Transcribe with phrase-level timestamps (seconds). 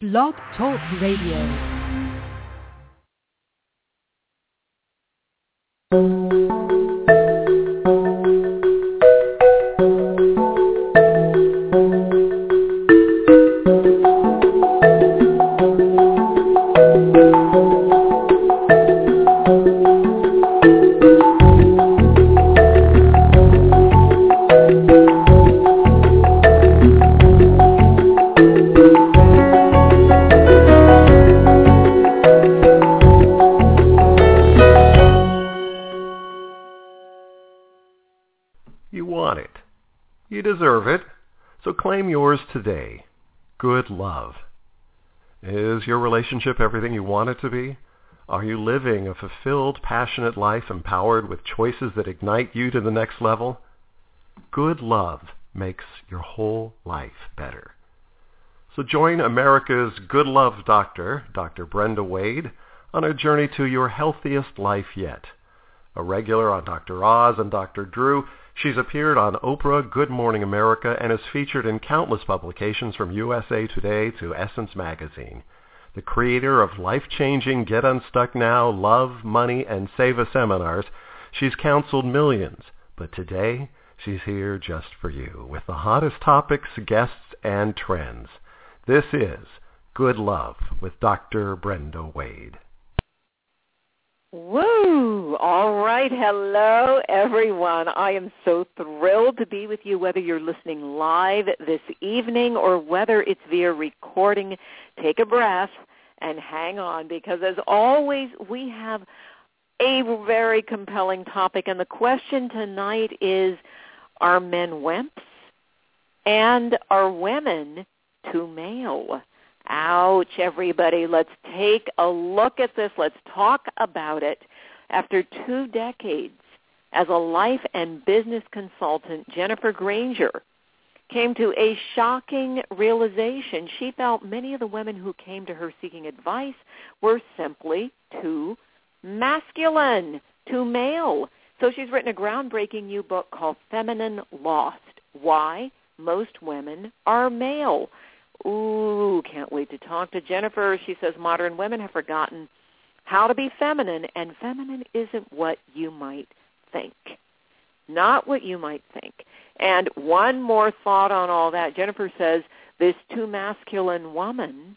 [0.00, 1.42] Blog Talk Radio.
[46.18, 47.78] Relationship everything you want it to be?
[48.28, 52.90] Are you living a fulfilled, passionate life empowered with choices that ignite you to the
[52.90, 53.60] next level?
[54.50, 55.20] Good love
[55.54, 57.70] makes your whole life better.
[58.74, 61.64] So join America's Good Love Doctor, Dr.
[61.64, 62.50] Brenda Wade,
[62.92, 65.24] on a journey to your healthiest life yet.
[65.94, 67.04] A regular on Dr.
[67.04, 67.84] Oz and Dr.
[67.84, 73.12] Drew, she's appeared on Oprah, Good Morning America, and is featured in countless publications from
[73.12, 75.44] USA Today to Essence Magazine.
[75.98, 80.84] The creator of life-changing Get Unstuck Now, Love, Money, and Save a seminars,
[81.32, 82.62] she's counseled millions.
[82.96, 83.68] But today,
[84.04, 88.28] she's here just for you with the hottest topics, guests, and trends.
[88.86, 89.44] This is
[89.94, 91.56] Good Love with Dr.
[91.56, 92.58] Brenda Wade.
[94.30, 95.34] Woo!
[95.40, 96.12] All right.
[96.12, 97.88] Hello, everyone.
[97.88, 102.78] I am so thrilled to be with you, whether you're listening live this evening or
[102.78, 104.56] whether it's via recording.
[105.02, 105.70] Take a breath
[106.20, 109.02] and hang on because, as always, we have
[109.80, 111.68] a very compelling topic.
[111.68, 113.56] And the question tonight is,
[114.20, 115.10] are men wimps?
[116.26, 117.86] And are women
[118.32, 119.22] too male?
[119.68, 121.06] Ouch, everybody.
[121.06, 122.90] Let's take a look at this.
[122.98, 124.42] Let's talk about it.
[124.90, 126.40] After two decades
[126.92, 130.42] as a life and business consultant, Jennifer Granger
[131.10, 133.68] came to a shocking realization.
[133.78, 136.54] She felt many of the women who came to her seeking advice
[137.00, 138.56] were simply too
[139.02, 140.20] masculine,
[140.50, 141.28] too male.
[141.60, 144.78] So she's written a groundbreaking new book called Feminine Lost.
[145.20, 147.88] Why most women are male.
[148.46, 150.78] Ooh, can't wait to talk to Jennifer.
[150.86, 152.48] She says modern women have forgotten
[153.04, 156.28] how to be feminine, and feminine isn't what you might
[156.72, 156.92] think.
[157.88, 159.14] Not what you might think.
[159.58, 161.74] And one more thought on all that.
[161.76, 162.42] Jennifer says
[162.78, 164.76] this too masculine woman,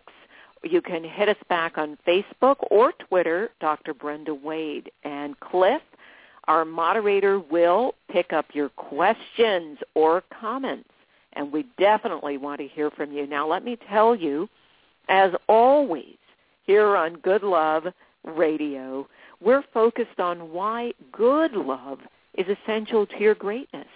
[0.62, 3.92] You can hit us back on Facebook or Twitter, Dr.
[3.92, 4.90] Brenda Wade.
[5.02, 5.82] And Cliff,
[6.46, 10.88] our moderator, will pick up your questions or comments.
[11.34, 13.26] And we definitely want to hear from you.
[13.26, 14.48] Now, let me tell you,
[15.08, 16.16] as always,
[16.64, 17.84] here on Good Love
[18.24, 19.06] Radio,
[19.40, 21.98] we're focused on why good love
[22.34, 23.86] is essential to your greatness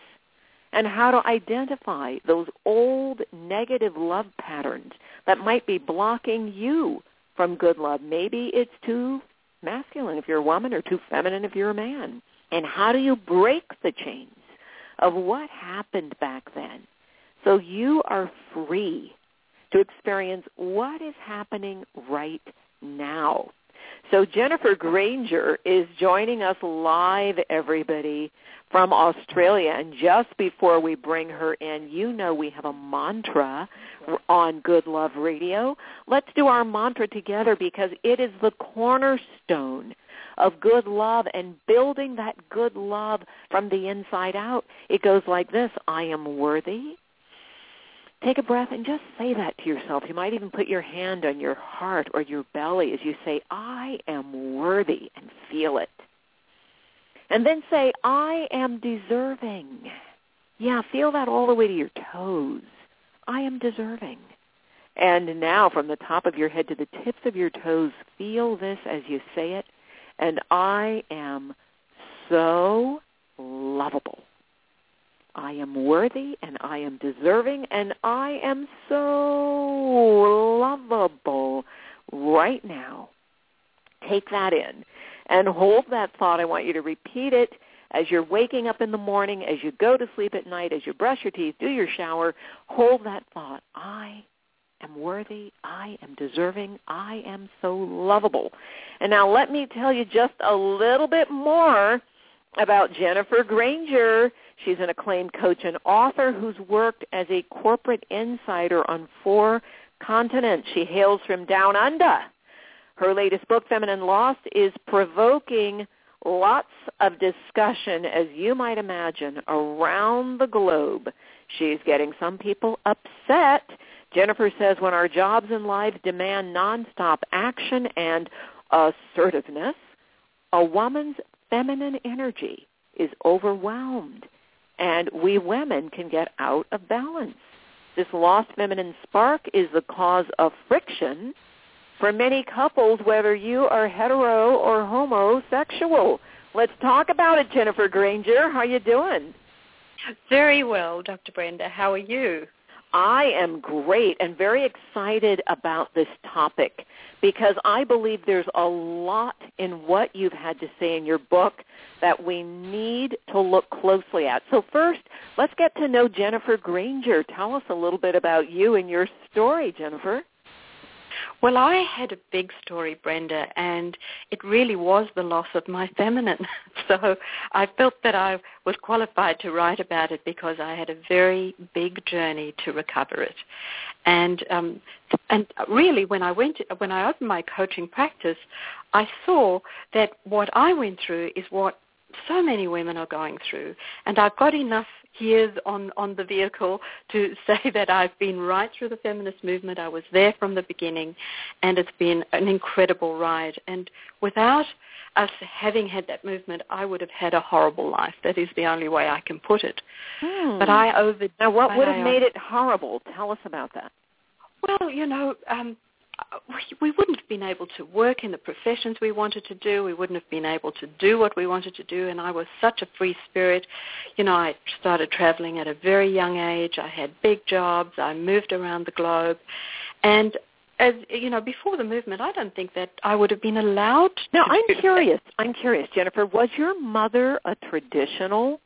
[0.72, 4.92] and how to identify those old negative love patterns
[5.26, 7.02] that might be blocking you
[7.36, 8.02] from good love.
[8.02, 9.20] Maybe it's too
[9.62, 12.20] masculine if you're a woman or too feminine if you're a man.
[12.52, 14.30] And how do you break the chains
[14.98, 16.80] of what happened back then
[17.44, 19.14] so you are free
[19.72, 22.42] to experience what is happening right
[22.82, 23.50] now?
[24.10, 28.32] So Jennifer Granger is joining us live, everybody,
[28.70, 29.74] from Australia.
[29.76, 33.69] And just before we bring her in, you know we have a mantra
[34.28, 35.76] on Good Love Radio.
[36.06, 39.94] Let's do our mantra together because it is the cornerstone
[40.38, 44.64] of good love and building that good love from the inside out.
[44.88, 46.96] It goes like this, I am worthy.
[48.25, 50.03] Take a breath and just say that to yourself.
[50.09, 53.41] You might even put your hand on your heart or your belly as you say,
[53.50, 55.91] I am worthy and feel it.
[57.31, 59.91] And then say, I am deserving.
[60.59, 62.62] Yeah, feel that all the way to your toes.
[63.29, 64.19] I am deserving.
[64.97, 68.56] And now from the top of your head to the tips of your toes, feel
[68.56, 69.67] this as you say it.
[70.19, 71.55] And I am
[72.29, 73.00] so
[73.38, 74.19] lovable.
[75.34, 81.64] I am worthy and I am deserving and I am so lovable
[82.12, 83.10] right now.
[84.08, 84.84] Take that in
[85.26, 86.40] and hold that thought.
[86.40, 87.52] I want you to repeat it
[87.92, 90.82] as you're waking up in the morning, as you go to sleep at night, as
[90.84, 92.34] you brush your teeth, do your shower.
[92.66, 93.62] Hold that thought.
[93.74, 94.24] I
[94.82, 95.52] am worthy.
[95.64, 96.78] I am deserving.
[96.86, 98.52] I am so lovable.
[99.00, 102.02] And now let me tell you just a little bit more
[102.58, 104.31] about Jennifer Granger.
[104.64, 109.62] She's an acclaimed coach and author who's worked as a corporate insider on four
[110.02, 110.69] continents.
[110.75, 112.19] She hails from down under.
[112.96, 115.87] Her latest book, Feminine Lost, is provoking
[116.25, 116.69] lots
[117.00, 121.08] of discussion, as you might imagine, around the globe.
[121.58, 123.62] She's getting some people upset.
[124.12, 128.28] Jennifer says when our jobs and lives demand nonstop action and
[128.72, 129.76] assertiveness,
[130.52, 131.16] a woman's
[131.50, 132.66] feminine energy
[132.99, 134.26] is overwhelmed
[134.78, 137.34] and we women can get out of balance.
[137.96, 141.34] This lost feminine spark is the cause of friction
[141.98, 146.20] for many couples, whether you are hetero or homosexual.
[146.54, 148.50] Let's talk about it, Jennifer Granger.
[148.50, 149.34] How you doing?
[150.30, 151.32] Very well, Dr.
[151.32, 151.69] Brenda.
[151.69, 152.46] How are you?
[152.93, 156.87] I am great and very excited about this topic
[157.20, 161.64] because I believe there's a lot in what you've had to say in your book
[162.00, 164.43] that we need to look closely at.
[164.50, 165.00] So first,
[165.37, 167.23] let's get to know Jennifer Granger.
[167.23, 170.23] Tell us a little bit about you and your story, Jennifer.
[171.43, 173.97] Well, I had a big story, Brenda, and
[174.31, 176.38] it really was the loss of my feminine.
[176.87, 177.17] So
[177.53, 181.55] I felt that I was qualified to write about it because I had a very
[181.75, 183.35] big journey to recover it.
[184.06, 184.81] And um,
[185.29, 188.38] and really, when I went, to, when I opened my coaching practice,
[188.94, 189.61] I saw
[189.93, 191.79] that what I went through is what
[192.26, 193.75] so many women are going through,
[194.06, 194.87] and I've got enough
[195.20, 196.81] years on, on the vehicle
[197.12, 199.79] to say that I've been right through the feminist movement.
[199.79, 201.15] I was there from the beginning,
[201.62, 203.61] and it's been an incredible ride.
[203.67, 204.67] And without
[205.17, 208.15] us having had that movement, I would have had a horrible life.
[208.25, 209.81] That is the only way I can put it.
[210.20, 210.59] Hmm.
[210.59, 211.29] But I over.
[211.41, 213.03] Now, what would have made it horrible?
[213.15, 213.93] Tell us about that.
[214.67, 215.76] Well, you know, um,
[216.81, 219.85] we, wouldn't have been able to work in the professions we wanted to do.
[219.85, 222.09] We wouldn't have been able to do what we wanted to do.
[222.09, 223.67] And I was such a free spirit.
[224.17, 226.79] You know, I started traveling at a very young age.
[226.79, 227.93] I had big jobs.
[227.99, 229.38] I moved around the globe.
[230.03, 230.37] And
[230.79, 234.12] as you know, before the movement, I don't think that I would have been allowed.
[234.32, 235.20] Now, I'm curious.
[235.25, 235.35] That.
[235.44, 236.26] I'm curious, Jennifer.
[236.26, 238.61] Was your mother a traditional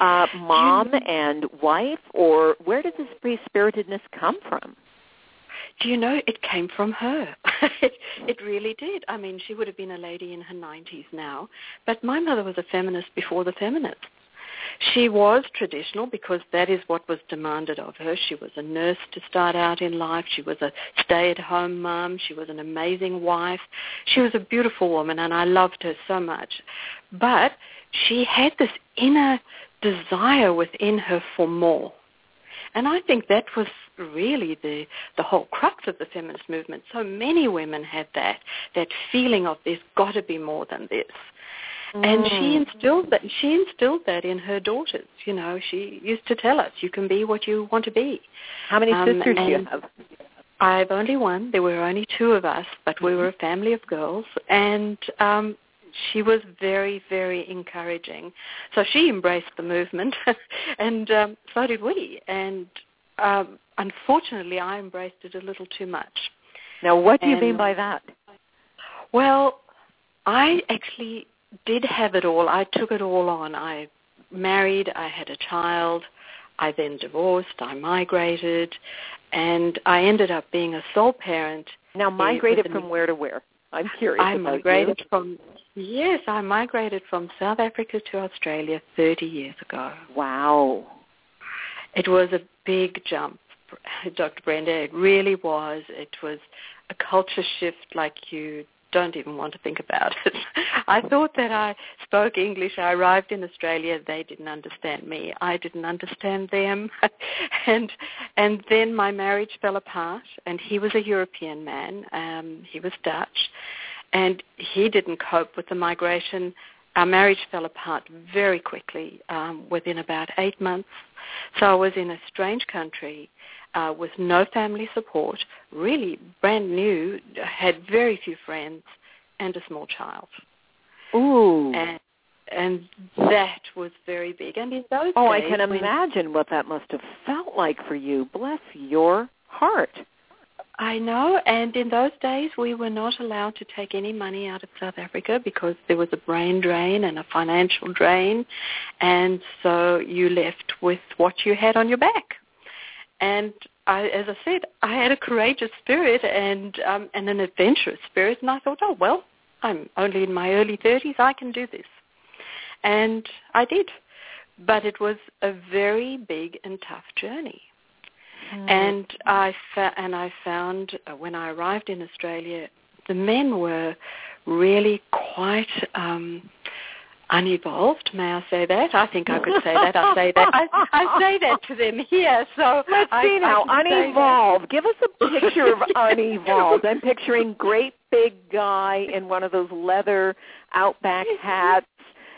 [0.00, 4.76] uh, mom you know, and wife, or where did this free spiritedness come from?
[5.80, 7.34] Do you know, it came from her.
[7.82, 7.92] it,
[8.28, 9.04] it really did.
[9.08, 11.48] I mean, she would have been a lady in her 90s now,
[11.86, 14.06] but my mother was a feminist before the feminists.
[14.92, 18.16] She was traditional because that is what was demanded of her.
[18.28, 20.24] She was a nurse to start out in life.
[20.34, 20.72] She was a
[21.04, 22.18] stay-at-home mom.
[22.18, 23.60] She was an amazing wife.
[24.06, 26.62] She was a beautiful woman, and I loved her so much.
[27.12, 27.52] But
[28.06, 29.40] she had this inner
[29.80, 31.92] desire within her for more.
[32.74, 33.66] And I think that was
[33.98, 34.86] really the,
[35.16, 36.82] the whole crux of the feminist movement.
[36.92, 38.40] So many women had that,
[38.74, 41.06] that feeling of there's got to be more than this.
[41.94, 42.04] Mm.
[42.04, 42.66] And she mm.
[42.66, 43.20] instilled that.
[43.40, 45.06] She instilled that in her daughters.
[45.26, 48.20] You know, she used to tell us, "You can be what you want to be."
[48.68, 49.84] How many um, sisters do you have?
[50.60, 51.52] I've only one.
[51.52, 55.56] There were only two of us, but we were a family of girls, and um,
[56.12, 58.32] she was very, very encouraging.
[58.74, 60.14] So she embraced the movement,
[60.78, 62.20] and um, so did we.
[62.28, 62.66] And
[63.18, 66.12] um, unfortunately, I embraced it a little too much.
[66.82, 68.02] Now, what do and, you mean by that?
[69.12, 69.60] Well,
[70.26, 71.26] I actually
[71.66, 72.48] did have it all.
[72.48, 73.54] I took it all on.
[73.54, 73.88] I
[74.30, 74.90] married.
[74.94, 76.02] I had a child.
[76.58, 77.48] I then divorced.
[77.60, 78.74] I migrated,
[79.32, 81.66] and I ended up being a sole parent.
[81.96, 83.42] Now, migrated from where to where?
[83.74, 84.24] I'm curious.
[84.24, 85.06] I migrated you.
[85.08, 85.38] from
[85.76, 89.92] Yes, I migrated from South Africa to Australia 30 years ago.
[90.14, 90.86] Wow.
[91.96, 93.40] It was a big jump,
[94.16, 94.40] Dr.
[94.44, 94.70] Brenda.
[94.70, 95.82] It really was.
[95.88, 96.38] It was
[96.90, 100.34] a culture shift like you don't even want to think about it.
[100.86, 102.78] I thought that I spoke English.
[102.78, 103.98] I arrived in Australia.
[104.06, 105.34] They didn't understand me.
[105.40, 106.88] I didn't understand them.
[107.66, 107.90] and
[108.36, 110.22] and then my marriage fell apart.
[110.46, 112.04] And he was a European man.
[112.12, 113.50] Um, he was Dutch
[114.14, 116.54] and he didn't cope with the migration.
[116.96, 120.88] Our marriage fell apart very quickly um, within about eight months.
[121.58, 123.28] So I was in a strange country
[123.74, 125.38] uh, with no family support,
[125.72, 128.82] really brand new, had very few friends,
[129.40, 130.28] and a small child.
[131.14, 131.72] Ooh.
[131.74, 131.98] And
[132.52, 132.84] and
[133.16, 134.58] that was very big.
[134.58, 138.28] And in those oh, I can imagine what that must have felt like for you.
[138.32, 139.90] Bless your heart.
[140.78, 144.64] I know, and in those days we were not allowed to take any money out
[144.64, 148.44] of South Africa because there was a brain drain and a financial drain,
[149.00, 152.34] and so you left with what you had on your back.
[153.20, 153.52] And
[153.86, 158.38] I, as I said, I had a courageous spirit and um, and an adventurous spirit,
[158.40, 159.22] and I thought, oh well,
[159.62, 161.86] I'm only in my early thirties, I can do this,
[162.82, 163.90] and I did.
[164.66, 167.62] But it was a very big and tough journey.
[168.68, 172.68] And I fa- and I found uh, when I arrived in Australia,
[173.08, 173.94] the men were
[174.46, 175.02] really
[175.34, 176.48] quite um,
[177.30, 178.10] unevolved.
[178.14, 178.94] May I say that?
[178.94, 179.96] I think I could say that.
[179.96, 180.50] I say that.
[180.52, 182.46] I, I say that to them here.
[182.56, 183.64] So Let's I, see now.
[183.68, 184.68] Unevolved.
[184.70, 186.84] Give us a picture of unevolved.
[186.84, 190.36] I'm picturing great big guy in one of those leather
[190.74, 191.86] outback hats,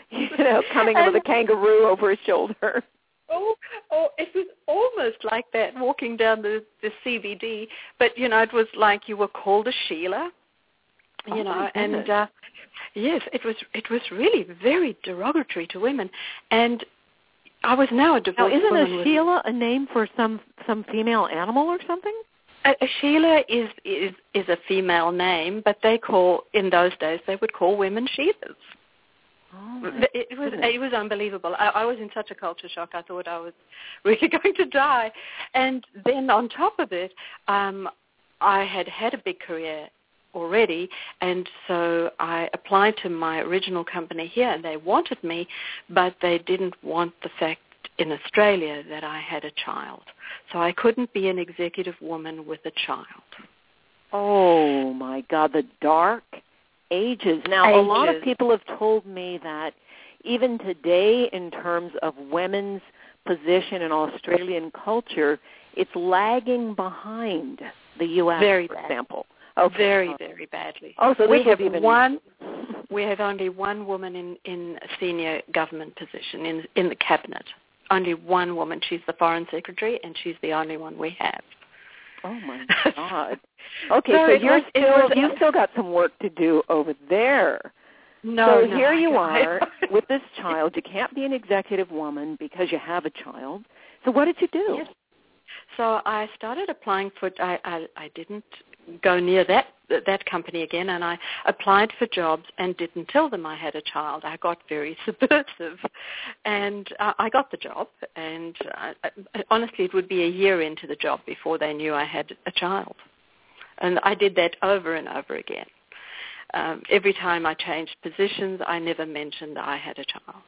[0.09, 2.83] you know, coming in with a kangaroo over his shoulder.
[3.29, 3.55] Oh,
[3.91, 7.67] oh, it was almost like that walking down the the CBD,
[7.99, 10.31] but you know, it was like you were called a Sheila,
[11.27, 12.27] you Oh, know, and uh,
[12.93, 16.09] yes, it was it was really very derogatory to women,
[16.51, 16.85] and
[17.63, 20.39] I was now a Now, divorced isn't woman a with- Sheila a name for some
[20.65, 22.13] some female animal or something?
[22.65, 27.19] A, a Sheila is is is a female name, but they call in those days
[27.27, 28.55] they would call women Sheilas.
[29.57, 29.81] Oh,
[30.13, 30.71] It, it was goodness.
[30.73, 31.55] it was unbelievable.
[31.57, 32.89] I, I was in such a culture shock.
[32.93, 33.53] I thought I was
[34.05, 35.11] really going to die.
[35.53, 37.13] And then on top of it,
[37.47, 37.89] um,
[38.41, 39.87] I had had a big career
[40.35, 40.87] already,
[41.21, 45.47] and so I applied to my original company here, and they wanted me,
[45.89, 47.61] but they didn't want the fact
[47.97, 50.03] in Australia that I had a child.
[50.51, 53.05] So I couldn't be an executive woman with a child.
[54.13, 56.23] Oh my God, the dark
[56.91, 57.41] ages.
[57.47, 59.73] Now, a lot of people have told me that
[60.23, 62.81] even today, in terms of women's
[63.25, 65.39] position in Australian culture,
[65.75, 67.61] it's lagging behind
[67.99, 68.39] the U.S.
[68.39, 68.85] Very for bad.
[68.85, 69.25] example.
[69.57, 69.77] Okay.
[69.77, 70.95] Very, very badly.
[70.99, 72.19] Oh, so we have even one.
[72.89, 77.43] We have only one woman in in a senior government position in in the cabinet.
[77.91, 78.79] Only one woman.
[78.87, 81.41] She's the foreign secretary, and she's the only one we have.
[82.23, 82.65] Oh my
[82.95, 83.39] God.
[83.91, 87.73] Okay, So you're still you've still got some work to do over there.
[88.23, 89.61] No, so no, here you are
[89.91, 90.73] with this child.
[90.75, 93.65] You can't be an executive woman because you have a child.
[94.05, 94.75] So what did you do?
[94.77, 94.87] Yes.
[95.75, 97.31] So I started applying for.
[97.39, 98.43] I, I I didn't
[99.01, 99.67] go near that
[100.05, 103.81] that company again, and I applied for jobs and didn't tell them I had a
[103.81, 104.23] child.
[104.25, 105.79] I got very subversive,
[106.45, 107.87] and uh, I got the job.
[108.15, 111.93] And uh, I, honestly, it would be a year into the job before they knew
[111.93, 112.95] I had a child,
[113.79, 115.65] and I did that over and over again.
[116.53, 120.43] Um, every time I changed positions, I never mentioned I had a child.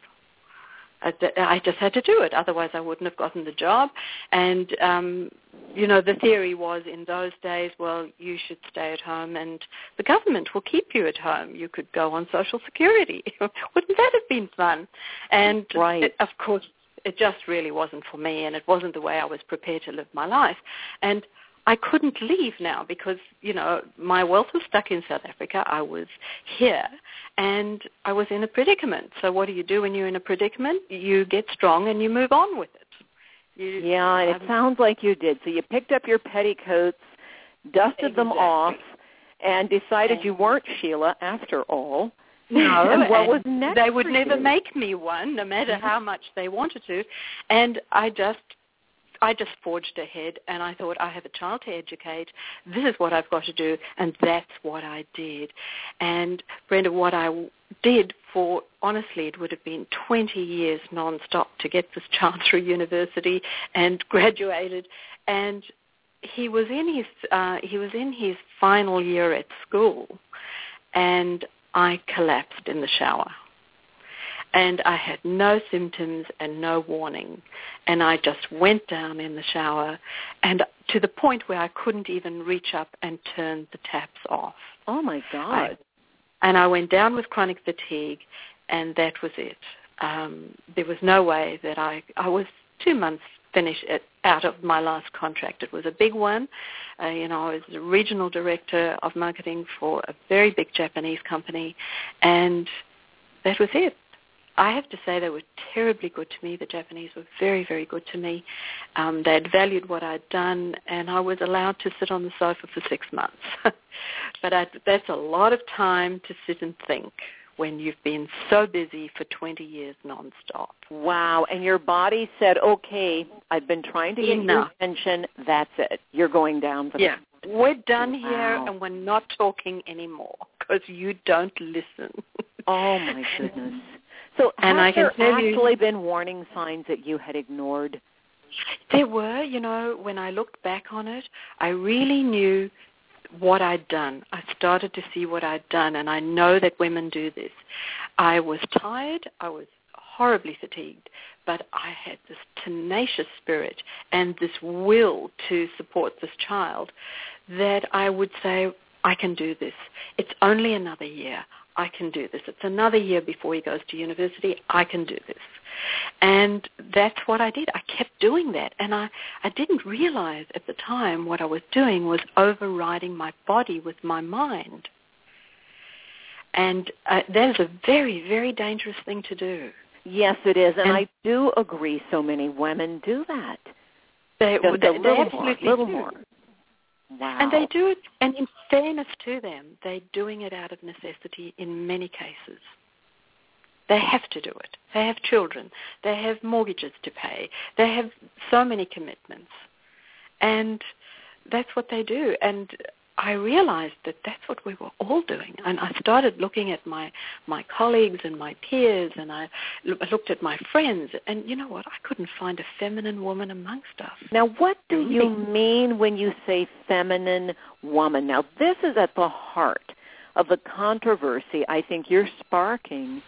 [1.02, 2.34] I, I just had to do it.
[2.34, 3.90] Otherwise, I wouldn't have gotten the job.
[4.32, 5.30] And um,
[5.74, 9.64] you know, the theory was in those days, well, you should stay at home, and
[9.98, 11.56] the government will keep you at home.
[11.56, 13.24] You could go on Social Security.
[13.40, 14.88] wouldn't that have been fun?
[15.32, 16.04] And Right.
[16.04, 16.66] it, of course,
[17.06, 19.92] it just really wasn't for me, and it wasn't the way I was prepared to
[19.92, 20.58] live my life.
[21.02, 21.26] And
[21.70, 25.64] I couldn't leave now because, you know, my wealth was stuck in South Africa.
[25.68, 26.08] I was
[26.58, 26.88] here
[27.38, 29.12] and I was in a predicament.
[29.22, 30.82] So what do you do when you're in a predicament?
[30.90, 33.62] You get strong and you move on with it.
[33.62, 35.38] You, Yeah, and it um, sounds like you did.
[35.44, 36.98] So you picked up your petticoats,
[37.72, 38.76] dusted them off,
[39.40, 42.12] and decided you weren't Sheila after all.
[42.52, 43.76] No, and what and was next?
[43.76, 44.42] They would never you?
[44.42, 47.04] make me one, no matter how much they wanted to.
[47.52, 48.40] And I just,
[49.22, 52.30] I just forged ahead, and I thought I have a child to educate.
[52.66, 55.52] This is what I've got to do, and that's what I did.
[56.00, 57.30] And Brenda, what I
[57.84, 62.62] did for honestly, it would have been 20 years non-stop to get this child through
[62.62, 63.42] university
[63.76, 64.88] and graduated,
[65.28, 65.64] and
[66.22, 70.08] he was in his uh, he was in his final year at school,
[70.94, 73.30] and I collapsed in the shower.
[74.54, 77.42] And I had no symptoms and no warning.
[77.88, 80.00] And I just went down in the shower
[80.44, 84.56] and to the point where I couldn't even reach up and turn the taps off.
[84.88, 85.78] Oh my God.
[86.42, 88.20] And I went down with chronic fatigue
[88.70, 89.58] and that was it.
[90.02, 92.46] Um, there was no way that I, I was
[92.84, 95.64] two months finished it, out of my last contract.
[95.64, 96.48] It was a big one.
[97.02, 101.20] Uh, you know, I was the regional director of marketing for a very big Japanese
[101.28, 101.76] company,
[102.22, 102.68] and
[103.44, 103.96] that was it.
[104.60, 105.42] I have to say they were
[105.74, 106.58] terribly good to me.
[106.58, 108.44] The Japanese were very, very good to me.
[108.98, 112.32] Um, they had valued what I'd done, and I was allowed to sit on the
[112.38, 113.38] sofa for six months.
[114.42, 117.14] but I, that's a lot of time to sit and think
[117.56, 120.72] when you've been so busy for 20 years nonstop.
[120.92, 121.46] Wow.
[121.50, 125.26] And your body said, okay, I've been trying to get your attention.
[125.48, 126.02] That's it.
[126.12, 127.16] You're going down for Yeah.
[127.48, 132.12] We're done here and we're not talking anymore because you don't listen.
[132.68, 133.82] Oh, my goodness.
[134.38, 137.36] So And have I can there tell you- actually been warning signs that you had
[137.36, 138.00] ignored?
[138.92, 141.28] There were, you know, when I looked back on it,
[141.60, 142.70] I really knew
[143.40, 144.24] what I'd done.
[144.34, 147.52] I started to see what I'd done, and I know that women do this.
[148.18, 151.10] I was tired, I was horribly fatigued,
[151.46, 156.92] but I had this tenacious spirit and this will to support this child
[157.50, 158.72] that I would say,
[159.04, 159.74] I can do this.
[160.18, 161.46] It's only another year.
[161.80, 162.42] I can do this.
[162.46, 164.58] It's another year before he goes to university.
[164.70, 165.38] I can do this.
[166.22, 167.70] And that's what I did.
[167.74, 168.74] I kept doing that.
[168.80, 169.10] And I,
[169.46, 173.96] I didn't realize at the time what I was doing was overriding my body with
[174.04, 174.90] my mind.
[176.54, 179.72] And uh, that is a very, very dangerous thing to do.
[180.04, 180.74] Yes, it is.
[180.78, 183.60] And, And- I do agree so many women do that.
[184.40, 185.92] They, they, a they little more, little do.
[185.92, 186.12] more.
[187.18, 187.38] Wow.
[187.40, 191.54] And they do it, and in fairness to them, they're doing it out of necessity
[191.58, 192.62] in many cases.
[193.88, 194.78] They have to do it.
[194.94, 195.72] They have children.
[196.04, 197.50] They have mortgages to pay.
[197.78, 198.12] They have
[198.52, 199.50] so many commitments.
[200.42, 200.82] And
[201.52, 202.36] that's what they do.
[202.44, 202.70] And
[203.22, 205.54] I realized that that's what we were all doing.
[205.66, 207.12] And I started looking at my,
[207.48, 209.50] my colleagues and my peers, and I
[210.10, 211.12] looked at my friends.
[211.28, 211.86] And you know what?
[211.86, 214.12] I couldn't find a feminine woman amongst us.
[214.32, 215.12] Now, what do mm-hmm.
[215.12, 218.26] you mean when you say feminine woman?
[218.26, 219.92] Now, this is at the heart
[220.38, 223.22] of the controversy I think you're sparking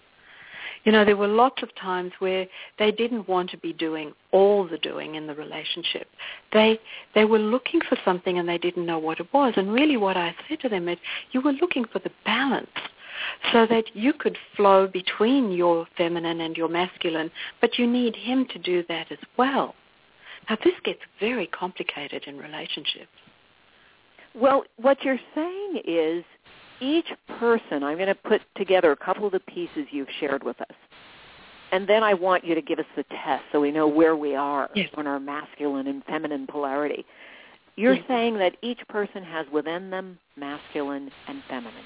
[0.84, 2.46] You know, there were lots of times where
[2.78, 6.08] they didn't want to be doing all the doing in the relationship.
[6.52, 6.78] They
[7.14, 9.54] they were looking for something and they didn't know what it was.
[9.56, 10.98] And really what I said to them is
[11.32, 12.68] you were looking for the balance
[13.50, 18.46] so that you could flow between your feminine and your masculine, but you need him
[18.48, 19.74] to do that as well.
[20.50, 23.08] Now this gets very complicated in relationships.
[24.34, 26.24] Well, what you're saying is
[26.80, 27.06] each
[27.38, 30.76] person, I'm going to put together a couple of the pieces you've shared with us.
[31.72, 34.34] And then I want you to give us the test so we know where we
[34.36, 34.90] are yes.
[34.94, 37.04] on our masculine and feminine polarity.
[37.76, 38.04] You're yes.
[38.06, 41.84] saying that each person has within them masculine and feminine.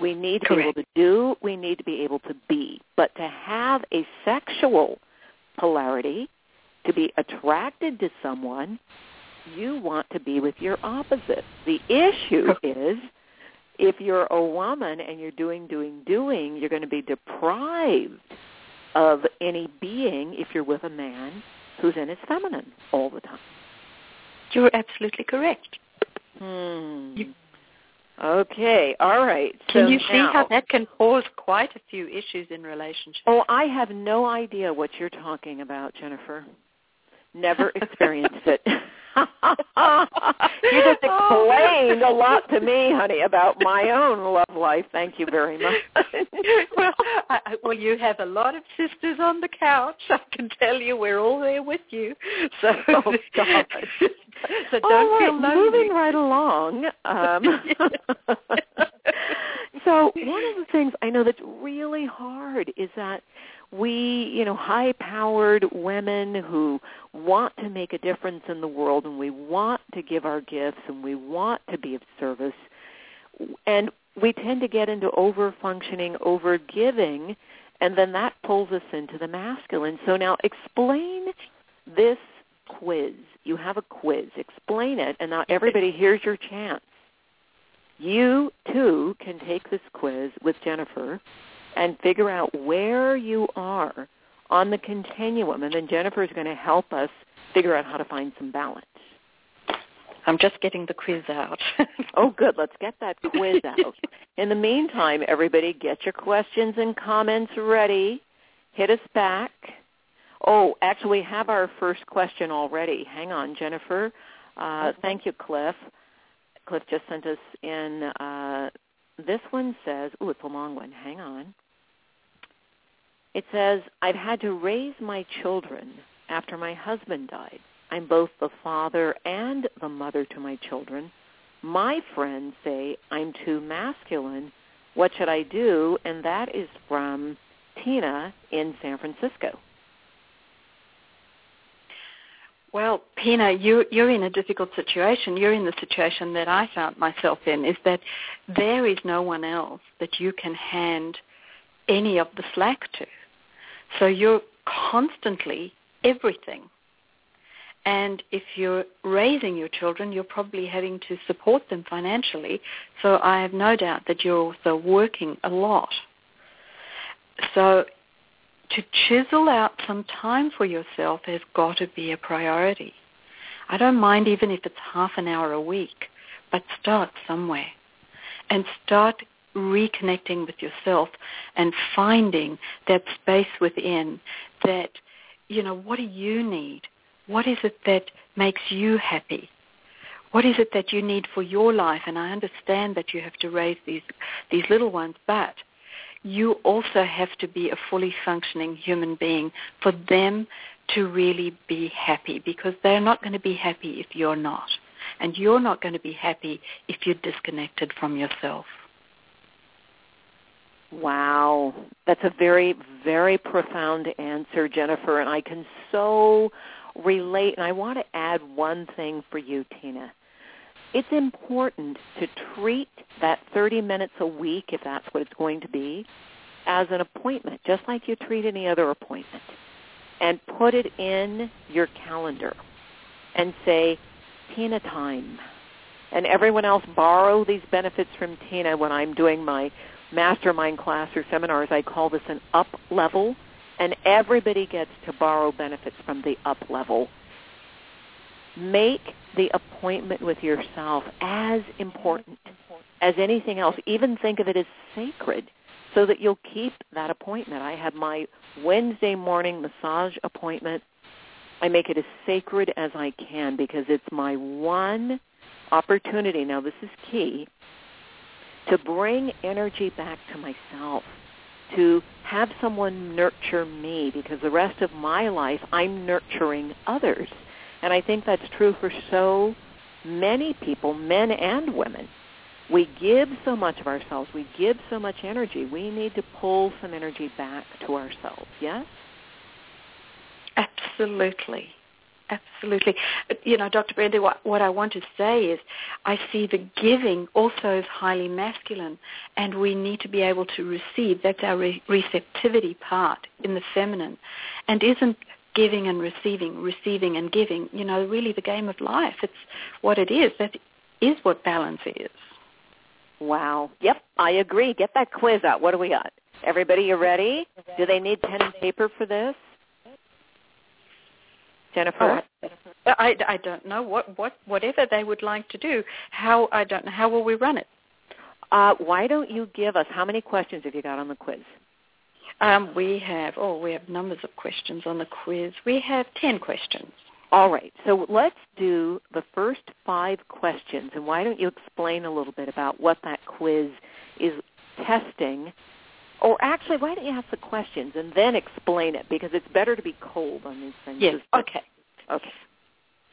[0.00, 0.76] We need to Correct.
[0.76, 2.80] be able to do, we need to be able to be.
[2.96, 4.98] But to have a sexual
[5.58, 6.28] polarity,
[6.84, 8.78] to be attracted to someone,
[9.54, 11.44] you want to be with your opposite.
[11.66, 12.98] The issue is
[13.78, 18.20] if you're a woman and you're doing, doing, doing, you're going to be deprived
[18.94, 21.42] of any being if you're with a man
[21.80, 23.38] who's in his feminine all the time.
[24.52, 25.78] You're absolutely correct.
[26.38, 27.14] Hmm.
[27.16, 27.34] You,
[28.22, 29.54] okay, all right.
[29.68, 33.20] Can so you see now, how that can cause quite a few issues in relationships?
[33.26, 36.46] Oh, I have no idea what you're talking about, Jennifer.
[37.34, 38.62] Never experienced it.
[39.16, 44.84] you just explained a lot to me, honey, about my own love life.
[44.92, 45.74] Thank you very much.
[46.76, 46.92] well,
[47.30, 50.00] I, well, you have a lot of sisters on the couch.
[50.10, 52.14] I can tell you, we're all there with you.
[52.60, 53.66] So, oh, God.
[54.70, 55.70] so don't all right, feel lonely.
[55.70, 56.84] Moving right along.
[57.04, 57.44] Um,
[59.84, 63.22] so one of the things I know that's really hard is that
[63.72, 66.80] we, you know, high-powered women who
[67.12, 70.78] want to make a difference in the world and we want to give our gifts
[70.88, 72.54] and we want to be of service
[73.66, 77.36] and we tend to get into over-functioning, over-giving
[77.80, 79.98] and then that pulls us into the masculine.
[80.06, 81.26] So now explain
[81.94, 82.16] this
[82.68, 83.12] quiz.
[83.44, 84.28] You have a quiz.
[84.36, 86.82] Explain it and now everybody here's your chance.
[87.98, 91.20] You too can take this quiz with Jennifer
[91.76, 94.08] and figure out where you are
[94.50, 95.62] on the continuum.
[95.62, 97.10] And then Jennifer is going to help us
[97.54, 98.84] figure out how to find some balance.
[100.26, 101.60] I'm just getting the quiz out.
[102.16, 102.56] oh, good.
[102.58, 103.94] Let's get that quiz out.
[104.36, 108.20] In the meantime, everybody get your questions and comments ready.
[108.72, 109.52] Hit us back.
[110.44, 113.04] Oh, actually, we have our first question already.
[113.08, 114.12] Hang on, Jennifer.
[114.56, 115.76] Uh, thank you, Cliff.
[116.66, 118.02] Cliff just sent us in.
[118.20, 118.70] Uh,
[119.24, 120.90] this one says, oh, it's a long one.
[120.90, 121.54] Hang on.
[123.36, 125.92] It says, I've had to raise my children
[126.30, 127.58] after my husband died.
[127.90, 131.12] I'm both the father and the mother to my children.
[131.60, 134.50] My friends say I'm too masculine.
[134.94, 135.98] What should I do?
[136.06, 137.36] And that is from
[137.84, 139.58] Tina in San Francisco.
[142.72, 145.36] Well, Tina, you, you're in a difficult situation.
[145.36, 148.00] You're in the situation that I found myself in, is that
[148.56, 151.18] there is no one else that you can hand
[151.86, 153.06] any of the slack to.
[153.98, 154.40] So you're
[154.90, 155.72] constantly
[156.04, 156.62] everything.
[157.84, 162.60] And if you're raising your children, you're probably having to support them financially.
[163.00, 165.88] So I have no doubt that you're also working a lot.
[167.54, 167.84] So
[168.70, 172.92] to chisel out some time for yourself has got to be a priority.
[173.68, 176.06] I don't mind even if it's half an hour a week,
[176.50, 177.66] but start somewhere.
[178.50, 179.22] And start
[179.56, 181.08] reconnecting with yourself
[181.56, 184.20] and finding that space within
[184.64, 184.90] that,
[185.48, 186.82] you know, what do you need?
[187.26, 188.04] What is it that
[188.36, 189.48] makes you happy?
[190.32, 192.02] What is it that you need for your life?
[192.06, 194.02] And I understand that you have to raise these,
[194.50, 195.54] these little ones, but
[196.22, 199.50] you also have to be a fully functioning human being
[199.82, 200.46] for them
[200.94, 204.68] to really be happy because they're not going to be happy if you're not.
[205.20, 208.66] And you're not going to be happy if you're disconnected from yourself.
[211.00, 211.74] Wow.
[212.06, 216.50] That's a very, very profound answer, Jennifer, and I can so
[217.04, 217.54] relate.
[217.56, 220.12] And I want to add one thing for you, Tina.
[220.94, 222.88] It's important to treat
[223.20, 226.06] that 30 minutes a week, if that's what it's going to be,
[226.66, 229.42] as an appointment, just like you treat any other appointment.
[230.20, 232.54] And put it in your calendar
[233.34, 233.98] and say,
[234.54, 235.38] Tina time.
[236.12, 239.70] And everyone else borrow these benefits from Tina when I'm doing my
[240.12, 243.34] mastermind class or seminars, I call this an up level,
[243.78, 247.08] and everybody gets to borrow benefits from the up level.
[248.56, 249.02] Make
[249.36, 252.38] the appointment with yourself as important
[253.02, 253.76] as anything else.
[253.86, 255.50] Even think of it as sacred.
[255.94, 257.62] so that you'll keep that appointment.
[257.62, 258.26] I have my
[258.62, 260.82] Wednesday morning massage appointment.
[261.62, 265.18] I make it as sacred as I can because it's my one
[265.72, 266.44] opportunity.
[266.44, 267.48] Now this is key
[268.70, 271.02] to bring energy back to myself,
[271.74, 277.28] to have someone nurture me because the rest of my life I'm nurturing others.
[277.82, 279.54] And I think that's true for so
[280.04, 282.08] many people, men and women.
[282.72, 284.28] We give so much of ourselves.
[284.34, 285.66] We give so much energy.
[285.66, 288.46] We need to pull some energy back to ourselves.
[288.60, 288.84] Yes?
[290.56, 291.68] Absolutely.
[292.28, 292.96] Absolutely.
[293.44, 293.94] You know, Dr.
[293.94, 295.60] Brenda, what, what I want to say is
[296.04, 298.98] I see the giving also as highly masculine,
[299.36, 301.20] and we need to be able to receive.
[301.22, 304.18] That's our re- receptivity part in the feminine.
[304.66, 305.16] And isn't
[305.54, 309.16] giving and receiving, receiving and giving, you know, really the game of life?
[309.22, 309.32] It's
[309.82, 310.32] what it is.
[310.40, 310.56] That
[311.00, 312.10] is what balance is.
[313.20, 313.70] Wow.
[313.80, 314.74] Yep, I agree.
[314.74, 315.60] Get that quiz out.
[315.60, 316.12] What do we got?
[316.44, 317.46] Everybody, you ready?
[317.78, 319.34] Do they need pen and paper for this?
[321.76, 322.22] Jennifer?
[322.42, 322.48] Oh,
[322.86, 325.84] I, I don't know what what whatever they would like to do.
[326.10, 326.90] How I don't know.
[326.90, 327.66] How will we run it?
[328.50, 331.40] Uh, why don't you give us how many questions have you got on the quiz?
[332.40, 335.52] Um, we have oh we have numbers of questions on the quiz.
[335.66, 336.90] We have ten questions.
[337.30, 337.72] All right.
[337.84, 342.48] So let's do the first five questions, and why don't you explain a little bit
[342.48, 343.70] about what that quiz
[344.18, 344.32] is
[344.86, 345.52] testing?
[346.26, 349.06] Or actually, why don't you ask the questions and then explain it?
[349.08, 350.98] Because it's better to be cold on these things.
[351.00, 351.14] Yes.
[351.32, 351.62] Okay.
[352.10, 352.32] Okay.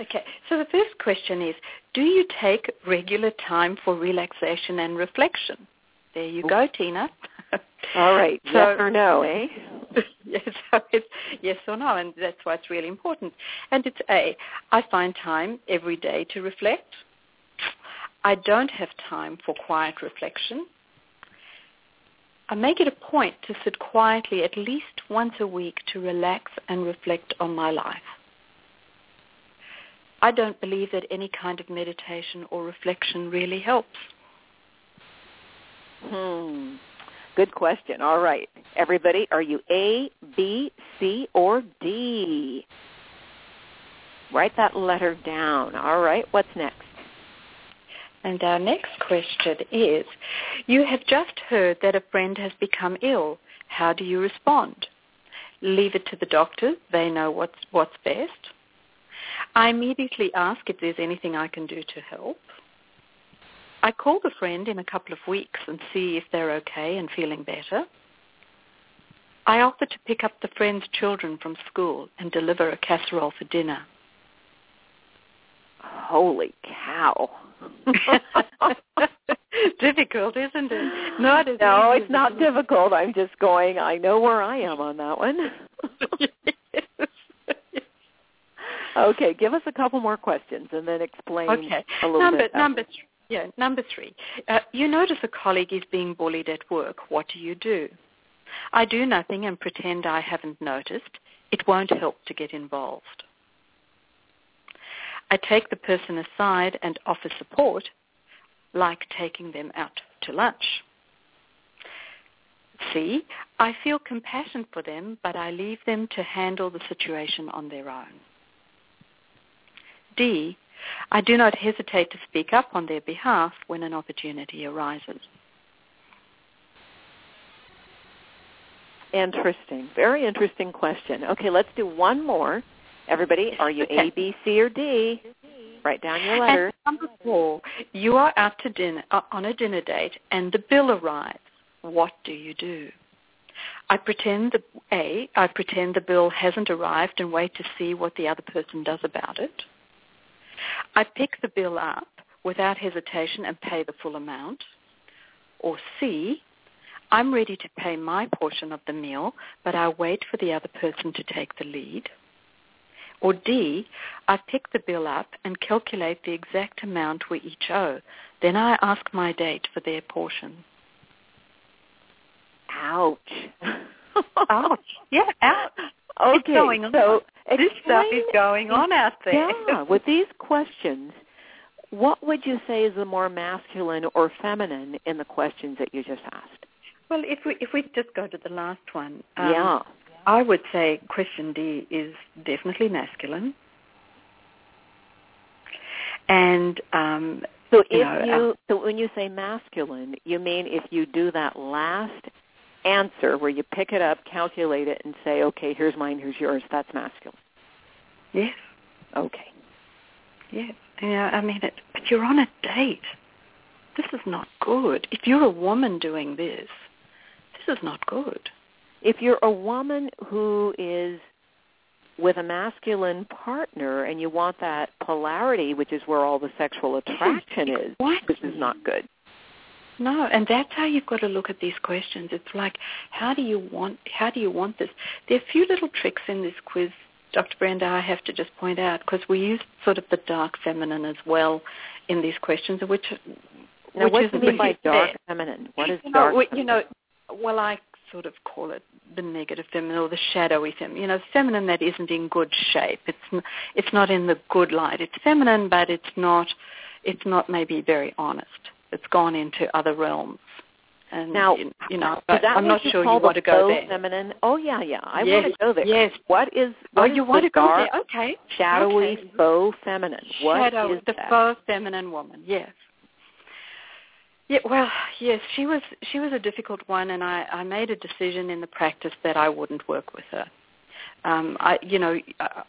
[0.01, 0.23] Okay.
[0.49, 1.53] So the first question is,
[1.93, 5.67] do you take regular time for relaxation and reflection?
[6.15, 6.49] There you Ooh.
[6.49, 7.07] go, Tina.
[7.95, 8.41] All right.
[8.51, 9.45] So, yes or no, eh?
[10.25, 10.81] yes, so
[11.43, 13.31] yes or no, and that's why it's really important.
[13.69, 14.35] And it's A.
[14.71, 16.95] I find time every day to reflect.
[18.23, 20.65] I don't have time for quiet reflection.
[22.53, 26.51] I make it a point to sit quietly at least once a week to relax
[26.69, 27.95] and reflect on my life.
[30.21, 33.97] I don't believe that any kind of meditation or reflection really helps.
[36.03, 36.75] Hmm.
[37.35, 38.01] Good question.
[38.01, 38.47] All right.
[38.75, 42.67] Everybody, are you A, B, C, or D?
[44.31, 45.73] Write that letter down.
[45.73, 46.25] All right.
[46.29, 46.92] What's next?
[48.23, 50.05] And our next question is,
[50.65, 53.37] you have just heard that a friend has become ill.
[53.67, 54.87] How do you respond?
[55.61, 56.75] Leave it to the doctors.
[56.91, 58.31] They know what's, what's best.
[59.55, 62.37] I immediately ask if there's anything I can do to help.
[63.81, 67.09] I call the friend in a couple of weeks and see if they're okay and
[67.15, 67.85] feeling better.
[69.45, 73.43] I offer to pick up the friend's children from school and deliver a casserole for
[73.45, 73.79] dinner.
[75.83, 77.29] Holy cow.
[79.79, 81.19] difficult, isn't it?
[81.19, 82.93] Not as no, it's not difficult.
[82.93, 85.51] I'm just going, I know where I am on that one.
[88.97, 91.85] okay, give us a couple more questions and then explain okay.
[92.01, 92.53] a little number, bit.
[92.53, 93.07] Number three.
[93.29, 94.13] Yeah, number three.
[94.47, 97.09] Uh, you notice a colleague is being bullied at work.
[97.09, 97.89] What do you do?
[98.73, 101.19] I do nothing and pretend I haven't noticed.
[101.51, 103.23] It won't help to get involved.
[105.31, 107.89] I take the person aside and offer support,
[108.73, 110.83] like taking them out to lunch.
[112.91, 113.25] C,
[113.59, 117.89] I feel compassion for them, but I leave them to handle the situation on their
[117.89, 118.19] own.
[120.17, 120.57] D,
[121.11, 125.19] I do not hesitate to speak up on their behalf when an opportunity arises.
[129.13, 129.89] Interesting.
[129.95, 131.23] Very interesting question.
[131.23, 132.63] Okay, let's do one more.
[133.07, 135.21] Everybody, are you A, B, C, or D?
[135.83, 136.65] Write down your letter.
[136.67, 137.61] And number four,
[137.91, 141.39] you are out to dinner uh, on a dinner date, and the bill arrives.
[141.81, 142.89] What do you do?
[143.89, 144.63] I pretend the
[144.93, 148.83] A, I pretend the bill hasn't arrived and wait to see what the other person
[148.83, 149.61] does about it.
[150.95, 152.07] I pick the bill up
[152.43, 154.63] without hesitation and pay the full amount.
[155.59, 156.41] Or C,
[157.11, 160.69] I'm ready to pay my portion of the meal, but I wait for the other
[160.79, 162.09] person to take the lead.
[163.23, 163.87] Or D,
[164.27, 167.99] I pick the bill up and calculate the exact amount we each owe.
[168.41, 170.57] Then I ask my date for their portion.
[172.69, 173.17] Ouch.
[174.49, 174.79] ouch.
[175.09, 175.71] Yeah, ouch.
[176.21, 176.91] Okay, it's going on.
[176.91, 177.23] so
[177.57, 179.49] this stuff is going on out there.
[179.67, 181.13] Yeah, with these questions,
[181.91, 186.03] what would you say is the more masculine or feminine in the questions that you
[186.03, 186.65] just asked?
[187.09, 189.79] Well, if we if we just go to the last one, um, yeah,
[190.25, 192.13] I would say question D is
[192.45, 193.53] definitely masculine.
[196.29, 200.67] And um, so you if know, you uh, so when you say masculine, you mean
[200.67, 202.27] if you do that last
[202.85, 206.63] answer where you pick it up, calculate it, and say, okay, here's mine, here's yours.
[206.71, 207.37] That's masculine.
[208.33, 208.53] Yes.
[209.15, 209.51] Okay.
[210.51, 210.73] Yes.
[211.01, 213.01] Yeah, I mean, it, but you're on a date.
[213.97, 215.07] This is not good.
[215.11, 216.67] If you're a woman doing this,
[217.67, 218.49] this is not good.
[219.03, 221.19] If you're a woman who is
[222.17, 226.97] with a masculine partner and you want that polarity, which is where all the sexual
[226.97, 228.35] attraction is, exactly.
[228.41, 229.07] this is not good.
[229.99, 232.29] No, and that's how you've got to look at these questions.
[232.31, 232.77] It's like,
[233.11, 233.99] how do you want?
[234.11, 234.89] How do you want this?
[235.27, 236.89] There are a few little tricks in this quiz,
[237.31, 237.55] Dr.
[237.59, 237.85] Brenda.
[237.85, 241.15] I have to just point out because we use sort of the dark feminine as
[241.25, 241.61] well
[242.07, 243.05] in these questions, which
[243.95, 245.69] now, which what do you mean by dark feminine?
[245.75, 246.33] What is you dark?
[246.33, 246.81] Know, you know,
[247.31, 247.77] well, I
[248.13, 248.83] sort of call it
[249.17, 251.01] the negative feminine or the shadowy feminine.
[251.01, 253.01] You know, feminine that isn't in good shape.
[253.07, 253.43] It's
[253.75, 255.01] it's not in the good light.
[255.01, 256.47] It's feminine, but it's not
[257.03, 258.47] it's not maybe very honest.
[258.93, 260.39] It's gone into other realms.
[261.11, 261.55] And Now,
[261.91, 263.85] you know, I'm not sure you want to go there.
[263.87, 264.33] feminine?
[264.41, 264.99] Oh yeah, yeah.
[265.03, 265.85] I Yes, want to go there.
[265.85, 266.11] yes.
[266.27, 268.01] What is Oh, what is you want to go there?
[268.01, 268.35] Okay.
[268.57, 269.31] shadowy Okay.
[269.37, 270.25] faux feminine?
[270.41, 271.29] What Shadow, is the that?
[271.29, 272.41] faux feminine woman.
[272.45, 272.71] Yes.
[274.53, 274.87] Yeah, well,
[275.19, 275.81] yes, she was
[276.11, 279.35] she was a difficult one, and I, I made a decision in the practice that
[279.35, 280.45] I wouldn't work with her.
[281.25, 282.19] Um, I, you know,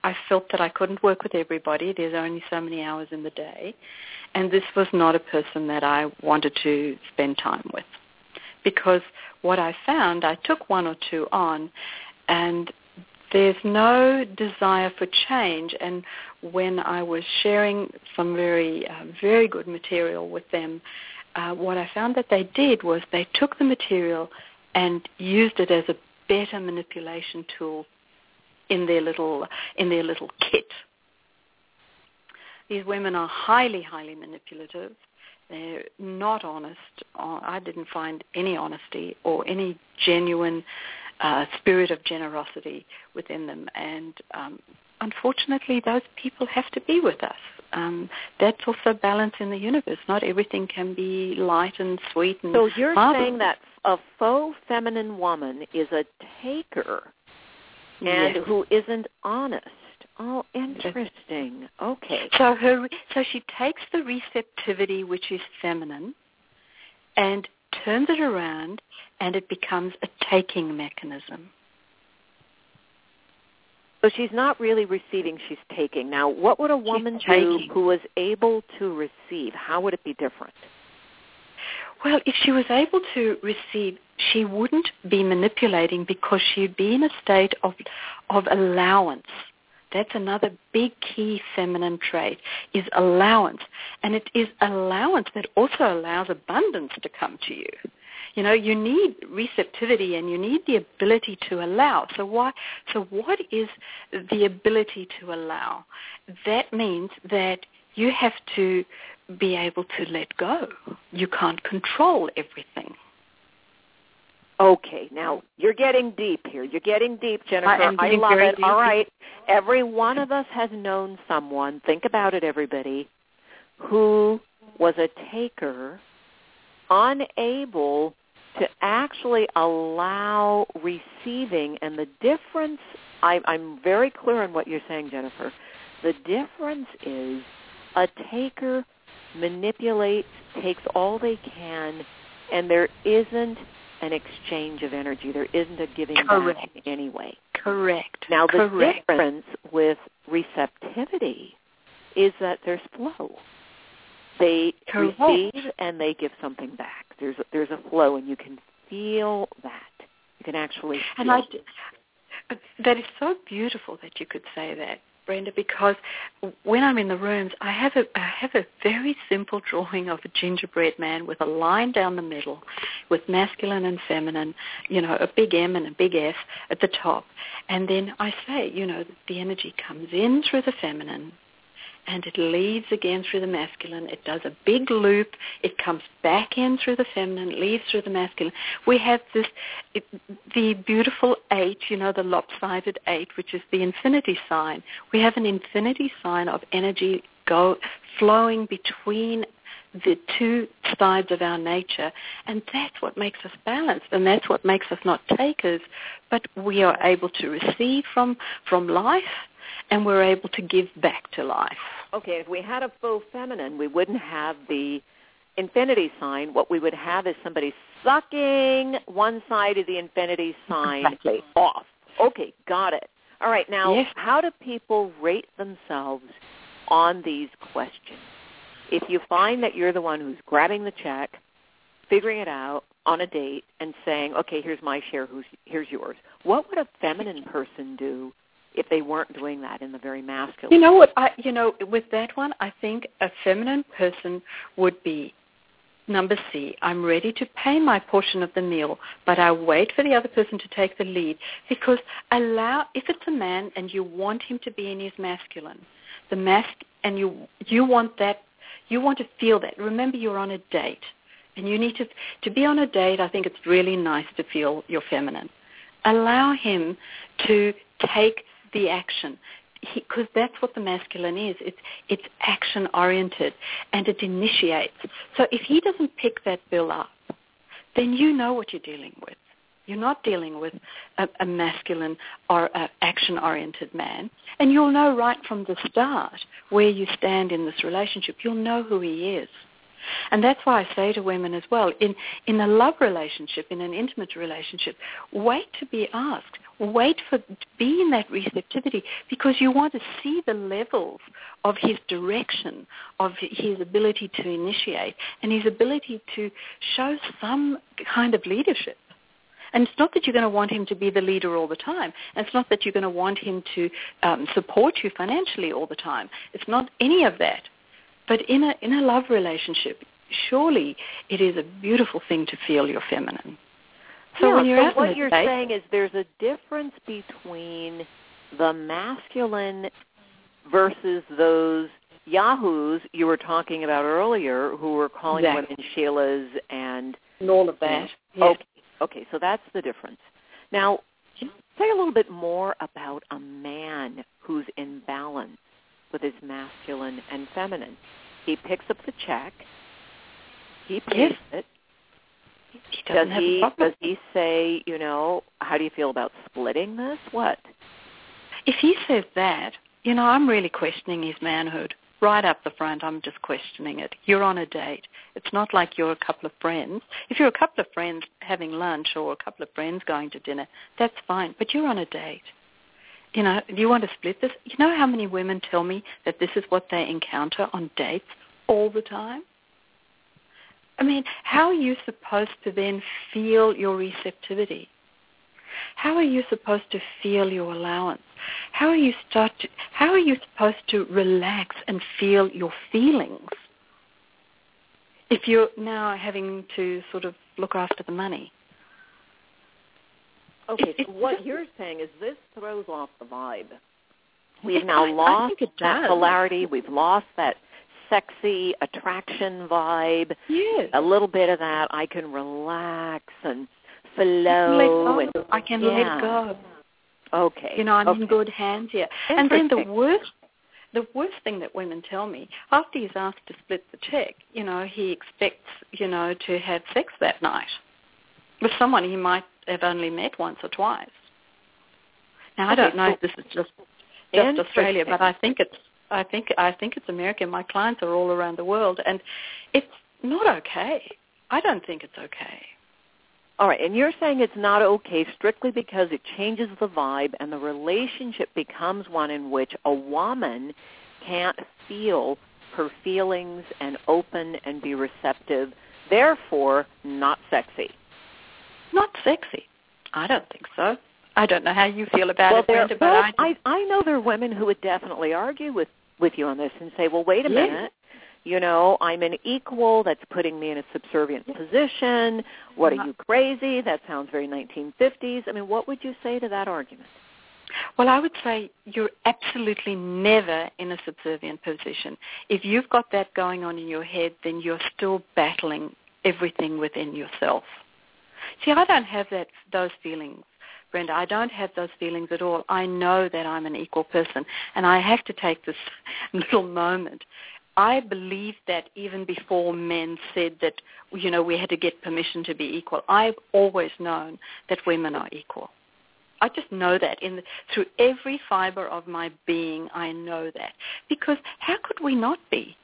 [0.02, 1.92] I, felt that I couldn't work with everybody.
[1.94, 3.74] There's only so many hours in the day,
[4.34, 7.84] and this was not a person that I wanted to spend time with,
[8.62, 9.02] because
[9.42, 11.70] what I found, I took one or two on,
[12.28, 12.72] and
[13.30, 15.74] there's no desire for change.
[15.82, 16.02] And
[16.40, 20.80] when I was sharing some very, uh, very good material with them,
[21.36, 24.30] uh, what I found that they did was they took the material
[24.74, 25.96] and used it as a
[26.28, 27.86] better manipulation tool
[28.70, 30.66] in their little in their little kit.
[32.68, 34.92] These women are highly, highly manipulative.
[35.50, 36.78] They're not honest.
[37.18, 40.64] Uh, I didn't find any honesty or any genuine
[41.20, 44.58] uh, spirit of generosity within them, and um,
[45.00, 47.36] unfortunately, those people have to be with us.
[47.74, 48.08] Um,
[48.38, 49.98] that's also balance in the universe.
[50.08, 53.24] Not everything can be light and sweet and So you're marvelous.
[53.26, 56.04] saying that a faux feminine woman is a
[56.42, 57.12] taker
[58.00, 58.44] and Yes.
[58.46, 59.66] who isn't honest.
[60.18, 61.68] Oh, interesting.
[61.82, 62.28] Okay.
[62.38, 66.14] So her, so she takes the receptivity, which is feminine,
[67.16, 67.48] and
[67.84, 68.80] turns it around,
[69.20, 71.50] and it becomes a taking mechanism.
[74.04, 76.10] So she's not really receiving, she's taking.
[76.10, 79.54] Now, what would a woman do who was able to receive?
[79.54, 80.52] How would it be different?
[82.04, 83.96] Well, if she was able to receive,
[84.30, 87.72] she wouldn't be manipulating because she'd be in a state of
[88.28, 89.24] of allowance.
[89.90, 92.40] That's another big key feminine trait
[92.74, 93.60] is allowance.
[94.02, 97.70] And it is allowance that also allows abundance to come to you.
[98.34, 102.06] You know, you need receptivity and you need the ability to allow.
[102.16, 102.52] So why
[102.92, 103.68] so what is
[104.30, 105.84] the ability to allow?
[106.44, 107.60] That means that
[107.94, 108.84] you have to
[109.38, 110.66] be able to let go.
[111.12, 112.94] You can't control everything.
[114.60, 116.62] Okay, now you're getting deep here.
[116.62, 117.70] You're getting deep, Jennifer.
[117.70, 118.56] I getting love it.
[118.56, 118.64] deep.
[118.64, 119.08] All right.
[119.48, 123.08] Every one of us has known someone, think about it everybody,
[123.78, 124.40] who
[124.78, 126.00] was a taker,
[126.88, 128.14] unable
[128.58, 132.78] to actually allow receiving and the difference
[133.22, 135.52] I, I'm very clear on what you're saying, Jennifer.
[136.02, 137.42] The difference is
[137.96, 138.84] a taker
[139.34, 140.28] manipulates,
[140.62, 142.04] takes all they can,
[142.52, 143.58] and there isn't
[144.02, 145.32] an exchange of energy.
[145.32, 146.74] There isn't a giving Correct.
[146.74, 147.34] back anyway.
[147.54, 148.26] Correct.
[148.28, 149.06] Now the Correct.
[149.06, 149.98] difference with
[150.30, 151.54] receptivity
[152.14, 153.30] is that there's flow.
[154.38, 155.18] They Correct.
[155.18, 157.03] receive and they give something back.
[157.24, 158.58] There's a, there's a flow, and you can
[158.90, 159.80] feel that.
[160.38, 161.30] You can actually feel.
[161.30, 161.40] And I,
[162.84, 165.96] that is so beautiful that you could say that, Brenda, because
[166.64, 170.18] when I'm in the rooms, I have a I have a very simple drawing of
[170.26, 172.62] a gingerbread man with a line down the middle,
[173.08, 174.54] with masculine and feminine,
[174.90, 176.34] you know, a big M and a big F
[176.68, 177.24] at the top,
[177.70, 181.32] and then I say, you know, the energy comes in through the feminine,
[182.06, 184.08] and it leaves again through the masculine.
[184.08, 185.28] It does a big loop.
[185.62, 188.52] It comes back in through the feminine, leaves through the masculine.
[188.86, 189.46] We have this,
[189.94, 190.04] it,
[190.54, 194.82] the beautiful eight, you know, the lopsided eight, which is the infinity sign.
[195.12, 197.76] We have an infinity sign of energy go
[198.18, 199.44] flowing between
[200.04, 200.66] the two
[200.98, 202.10] sides of our nature,
[202.46, 205.80] and that's what makes us balanced, and that's what makes us not takers,
[206.30, 208.36] but we are able to receive from
[208.68, 209.22] from life
[209.90, 211.76] and we're able to give back to life.
[212.12, 215.00] Okay, if we had a faux feminine, we wouldn't have the
[215.56, 217.72] infinity sign, what we would have is somebody
[218.02, 221.42] sucking one side of the infinity sign Exactly.
[221.56, 221.86] off.
[222.20, 223.08] Okay, got it.
[223.40, 224.12] All right, now Yes.
[224.16, 226.24] how do people rate themselves
[226.88, 228.18] on these questions?
[228.90, 231.38] If you find that you're the one who's grabbing the check,
[232.08, 236.16] figuring it out on a date and saying, "Okay, here's my share, who's here's yours."
[236.42, 238.32] What would a feminine person do
[238.74, 240.72] if they weren't doing that in the very masculine?
[240.72, 241.12] You know what?
[241.16, 244.42] I you know with that one, I think a feminine person
[244.76, 245.34] would be
[246.06, 246.76] number C.
[246.82, 250.28] I'm ready to pay my portion of the meal, but I wait for the other
[250.28, 251.98] person to take the lead because
[252.30, 255.80] allow if it's a man and you want him to be in his masculine,
[256.30, 258.42] the mask and you you want that
[258.88, 259.78] you want to feel that.
[259.78, 261.02] Remember, you're on a date.
[261.56, 262.06] And you need to
[262.42, 263.20] to be on a date.
[263.20, 265.48] I think it's really nice to feel you're feminine.
[266.04, 266.96] Allow him
[267.46, 267.72] to
[268.12, 268.42] take
[268.74, 269.38] the action
[269.94, 271.56] because that's what the masculine is.
[271.60, 271.76] It's
[272.08, 273.54] it's action oriented
[273.92, 274.94] and it initiates.
[275.36, 277.08] So if he doesn't pick that bill up,
[277.96, 279.36] then you know what you're dealing with.
[279.86, 280.72] You're not dealing with
[281.18, 282.16] a, a masculine
[282.48, 282.70] or
[283.02, 287.84] action oriented man, and you'll know right from the start where you stand in this
[287.84, 288.36] relationship.
[288.42, 289.48] You'll know who he is.
[290.30, 292.14] And that's why I say to women as well, in,
[292.46, 294.96] in a love relationship, in an intimate relationship,
[295.32, 296.58] wait to be asked.
[296.80, 297.38] Wait for
[297.78, 301.20] be in that receptivity because you want to see the levels
[301.62, 302.84] of his direction,
[303.20, 306.50] of his ability to initiate, and his ability to
[306.96, 307.78] show some
[308.12, 308.96] kind of leadership.
[309.74, 311.76] And it's not that you're going to want him to be the leader all the
[311.76, 312.12] time.
[312.34, 313.90] And it's not that you're going to want him to
[314.22, 316.30] um, support you financially all the time.
[316.54, 317.62] It's not any of that.
[318.28, 320.02] But in a in a love relationship,
[320.48, 320.96] surely
[321.28, 323.58] it is a beautiful thing to feel you're feminine.
[324.40, 326.24] So yeah, when you're so out what in a you're date- saying is there's a
[326.38, 328.06] difference between
[328.58, 329.90] the masculine
[330.70, 331.88] versus those
[332.26, 335.76] yahoos you were talking about earlier who were calling Exactly.
[335.76, 338.08] women Sheilas and and all of that.
[338.40, 338.64] Okay,
[339.02, 340.18] okay, so that's the difference.
[340.72, 341.00] Now,
[341.40, 345.58] say a little bit more about a man who's in balance
[346.14, 347.96] with his masculine and feminine.
[348.46, 349.52] He picks up the check.
[350.86, 351.38] He pays Yes.
[351.52, 351.66] it.
[352.90, 356.10] He doesn't Does have a he does he say, you know, how do you feel
[356.10, 357.18] about splitting this?
[357.32, 357.58] What?
[358.66, 361.94] If he says that, you know, I'm really questioning his manhood.
[362.20, 364.14] Right up the front, I'm just questioning it.
[364.24, 365.06] You're on a date.
[365.34, 367.02] It's not like you're a couple of friends.
[367.28, 370.38] If you're a couple of friends having lunch or a couple of friends going to
[370.40, 370.66] dinner,
[370.98, 371.54] that's fine.
[371.58, 372.42] But you're on a date.
[373.34, 374.52] You know, do you want to split this?
[374.64, 378.24] You know how many women tell me that this is what they encounter on dates
[378.68, 379.42] all the time?
[380.98, 384.88] I mean, how are you supposed to then feel your receptivity?
[385.96, 388.22] How are you supposed to feel your allowance?
[388.70, 393.48] How are you start to, how are you supposed to relax and feel your feelings
[395.30, 398.52] if you're now having to sort of look after the money?
[400.68, 403.66] Okay, so what you're saying is this throws off the vibe.
[404.64, 406.64] We've now lost that polarity.
[406.66, 407.56] We've lost that
[408.08, 410.32] sexy attraction vibe.
[410.48, 410.88] Yes.
[410.94, 413.68] A little bit of that I can relax and
[414.14, 414.76] flow.
[414.76, 415.18] let go.
[415.18, 415.88] and, I can yeah.
[415.88, 416.56] let go.
[417.34, 417.74] Okay.
[417.76, 418.22] You know, I'm okay.
[418.22, 419.08] in good hands here.
[419.28, 420.30] And then the worst
[420.94, 424.62] the worst thing that women tell me, after he's asked to split the check, you
[424.62, 427.66] know, he expects, you know, to have sex that night
[428.62, 431.08] with someone he might have only met once or twice.
[432.58, 433.70] Now I uh, don't know if this is just
[434.32, 435.76] just Australia, but I think it's
[436.10, 437.48] I think I think it's American.
[437.50, 439.20] My clients are all around the world and
[439.72, 439.86] it's
[440.22, 441.02] not okay.
[441.50, 442.62] I don't think it's okay.
[443.58, 447.52] All right, and you're saying it's not okay strictly because it changes the vibe and
[447.52, 450.72] the relationship becomes one in which a woman
[451.24, 452.36] can't feel
[452.74, 455.72] her feelings and open and be receptive,
[456.10, 457.90] therefore not sexy.
[458.94, 459.64] Not sexy.
[460.14, 460.96] I don't think so.
[461.36, 463.84] I don't know how you feel about well, it, Brenda, but well, I, I I
[463.84, 465.88] know there are women who would definitely argue with
[466.20, 467.68] with you on this and say, "Well, wait a Yes.
[467.68, 467.92] minute.
[468.44, 470.04] You know, I'm an equal.
[470.04, 472.44] That's putting me in a subservient position.
[472.76, 473.06] What are Uh-huh.
[473.08, 473.80] you crazy?
[473.80, 475.48] That sounds very 1950s.
[475.48, 477.08] I mean, what would you say to that argument?
[477.96, 482.16] Well, I would say you're absolutely never in a subservient position.
[482.48, 487.16] If you've got that going on in your head, then you're still battling everything within
[487.16, 487.64] yourself.
[488.64, 490.42] See, I don't have that those feelings,
[490.90, 491.12] Brenda.
[491.12, 492.64] I don't have those feelings at all.
[492.68, 495.76] I know that I'm an equal person, and I have to take this
[496.32, 497.24] little moment.
[497.76, 500.74] I believe that even before men said that,
[501.12, 503.02] you know, we had to get permission to be equal.
[503.08, 504.38] I've always known
[504.68, 505.70] that women are equal.
[506.40, 507.42] I just know that in the,
[507.72, 509.88] through every fiber of my being.
[509.94, 510.74] I know that
[511.08, 512.76] because how could we not be?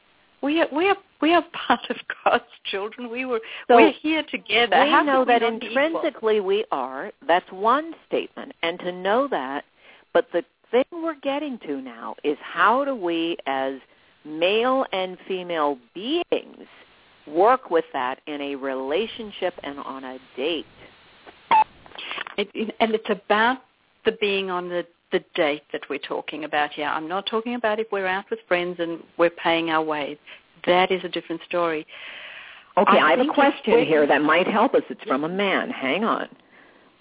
[0.42, 3.10] We are we are we are part of God's children.
[3.10, 4.82] We were So we're here together.
[4.84, 5.68] we How know could we that equal?
[5.68, 7.12] intrinsically we are.
[7.26, 8.52] That's one statement.
[8.62, 9.64] And to know that,
[10.14, 13.74] but the thing we're getting to now is how do we as
[14.24, 16.66] male and female beings
[17.26, 20.66] work with that in a relationship and on a date?
[22.38, 23.58] It, it- and it's about
[24.04, 26.86] the being on the the date that we're talking about here.
[26.86, 30.18] I'm not talking about if we're out with friends and we're paying our way.
[30.66, 31.86] That is a different story.
[32.76, 34.82] Okay, I I, have a question here that might help us.
[34.88, 35.70] It's from a man.
[35.70, 36.28] Hang on.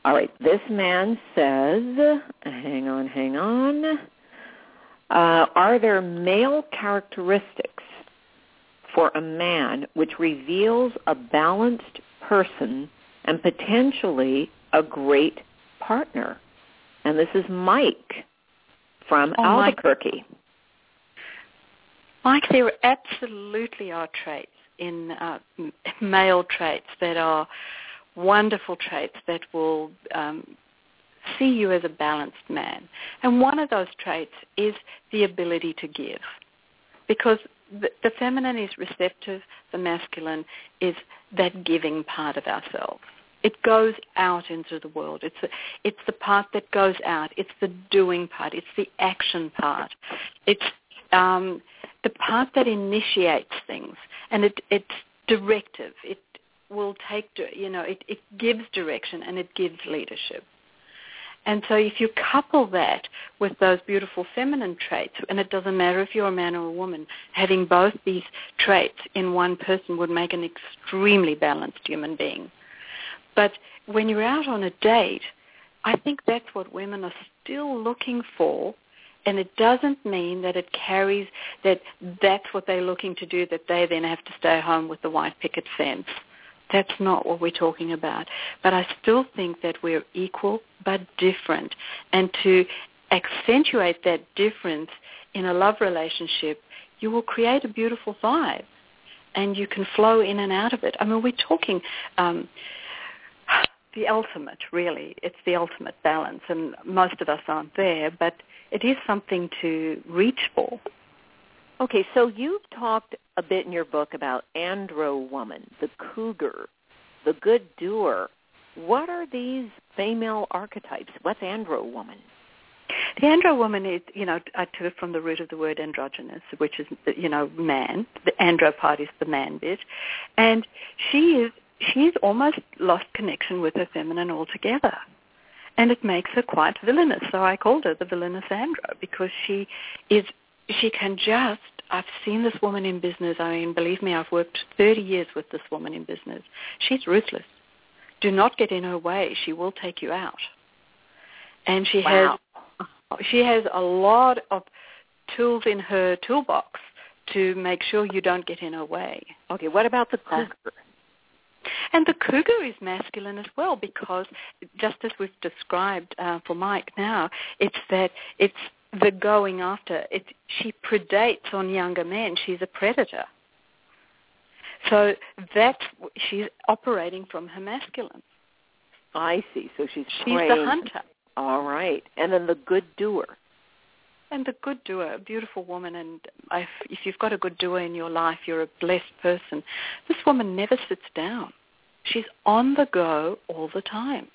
[0.05, 3.99] All right, this man says, hang on, hang on.
[5.09, 7.83] Uh, are there male characteristics
[8.95, 12.89] for a man which reveals a balanced person
[13.25, 15.39] and potentially a great
[15.79, 16.39] partner?
[17.09, 18.23] And this is Mike
[19.07, 19.79] from Oh, Mike.
[19.83, 20.23] Albuquerque.
[22.23, 27.47] Mike, there absolutely are traits in uh, m- male traits that are
[28.15, 30.45] wonderful traits that will um,
[31.39, 32.87] see you as a balanced man.
[33.23, 34.75] And one of those traits is
[35.11, 36.21] the ability to give.
[37.07, 37.39] Because
[37.81, 39.41] the, the feminine is receptive,
[39.71, 40.45] the masculine
[40.79, 40.93] is
[41.35, 43.01] that giving part of ourselves.
[43.43, 45.21] It goes out into the world.
[45.23, 45.47] It's, a,
[45.83, 47.31] it's the part that goes out.
[47.37, 48.53] It's the doing part.
[48.53, 49.91] It's the action part.
[50.45, 50.63] It's
[51.11, 51.61] um,
[52.03, 53.95] the part that initiates things,
[54.31, 54.85] and it, it's
[55.27, 55.93] directive.
[56.03, 56.19] It
[56.69, 60.43] will take, you know, it, it gives direction and it gives leadership.
[61.45, 63.07] And so if you couple that
[63.39, 66.71] with those beautiful feminine traits, and it doesn't matter if you're a man or a
[66.71, 68.23] woman, having both these
[68.59, 72.51] traits in one person would make an extremely balanced human being.
[73.35, 73.51] But
[73.85, 75.21] when you're out on a date,
[75.85, 77.13] I think that's what women are
[77.43, 78.75] still looking for
[79.25, 81.27] and it doesn't mean that it carries
[81.63, 81.81] that
[82.21, 85.09] that's what they're looking to do that they then have to stay home with the
[85.09, 86.05] white picket fence.
[86.71, 88.27] That's not what we're talking about.
[88.63, 91.75] But i still think that we're equal but different.
[92.13, 92.65] And to
[93.11, 94.89] accentuate that difference
[95.33, 96.61] in a love relationship
[96.99, 98.65] you will create a beautiful vibe
[99.35, 100.95] and you can flow in and out of it.
[100.99, 101.81] I mean we're talking
[102.17, 102.47] um
[103.95, 105.15] the ultimate, really.
[105.23, 108.35] It's the ultimate balance, and most of us aren't there, but
[108.71, 110.79] it is something to reach for.
[111.81, 116.67] Okay, so you've talked a bit in your book about andro woman, the cougar,
[117.25, 118.29] the good doer.
[118.75, 121.11] What are these female archetypes?
[121.21, 122.17] What's andro woman?
[123.21, 125.79] The andro woman is, you know, I took it from the root of the word
[125.79, 128.05] androgynous, which is, you know, man.
[128.25, 129.79] The andro part is the man bit,
[130.37, 130.65] and
[131.11, 134.95] she is she's almost lost connection with her feminine altogether.
[135.77, 137.21] And it makes her quite villainous.
[137.31, 139.67] So I called her the villainous andro because she
[140.09, 140.25] is
[140.67, 143.37] she can just I've seen this woman in business.
[143.39, 146.43] I mean, believe me, I've worked 30 years with this woman in business.
[146.87, 147.43] She's ruthless.
[148.21, 149.35] Do not get in her way.
[149.45, 150.37] She will take you out.
[151.65, 152.37] And she Wow.
[152.79, 152.87] has
[153.31, 154.63] she has a lot of
[155.35, 156.79] tools in her toolbox
[157.33, 159.21] to make sure you don't get in her way.
[159.49, 160.55] Okay, what about the cougar?
[161.93, 164.25] And the cougar is masculine as well because
[164.77, 167.29] just as we've described uh, for Mike now,
[167.59, 168.53] it's that it's
[169.01, 170.05] the going after.
[170.11, 170.25] It,
[170.59, 172.35] she predates on younger men.
[172.45, 173.25] She's a predator.
[174.89, 175.13] So
[175.53, 175.83] that's
[176.29, 178.21] she's operating from her masculine.
[179.13, 179.69] I see.
[179.77, 180.51] So she's She's trained.
[180.51, 181.01] the hunter.
[181.35, 182.03] All right.
[182.17, 183.25] And then the good doer.
[184.31, 186.19] And a good doer, a beautiful woman, and
[186.51, 189.63] if you've got a good doer in your life, you're a blessed person.
[190.07, 191.51] This woman never sits down.
[192.03, 194.27] She's on the go all the time.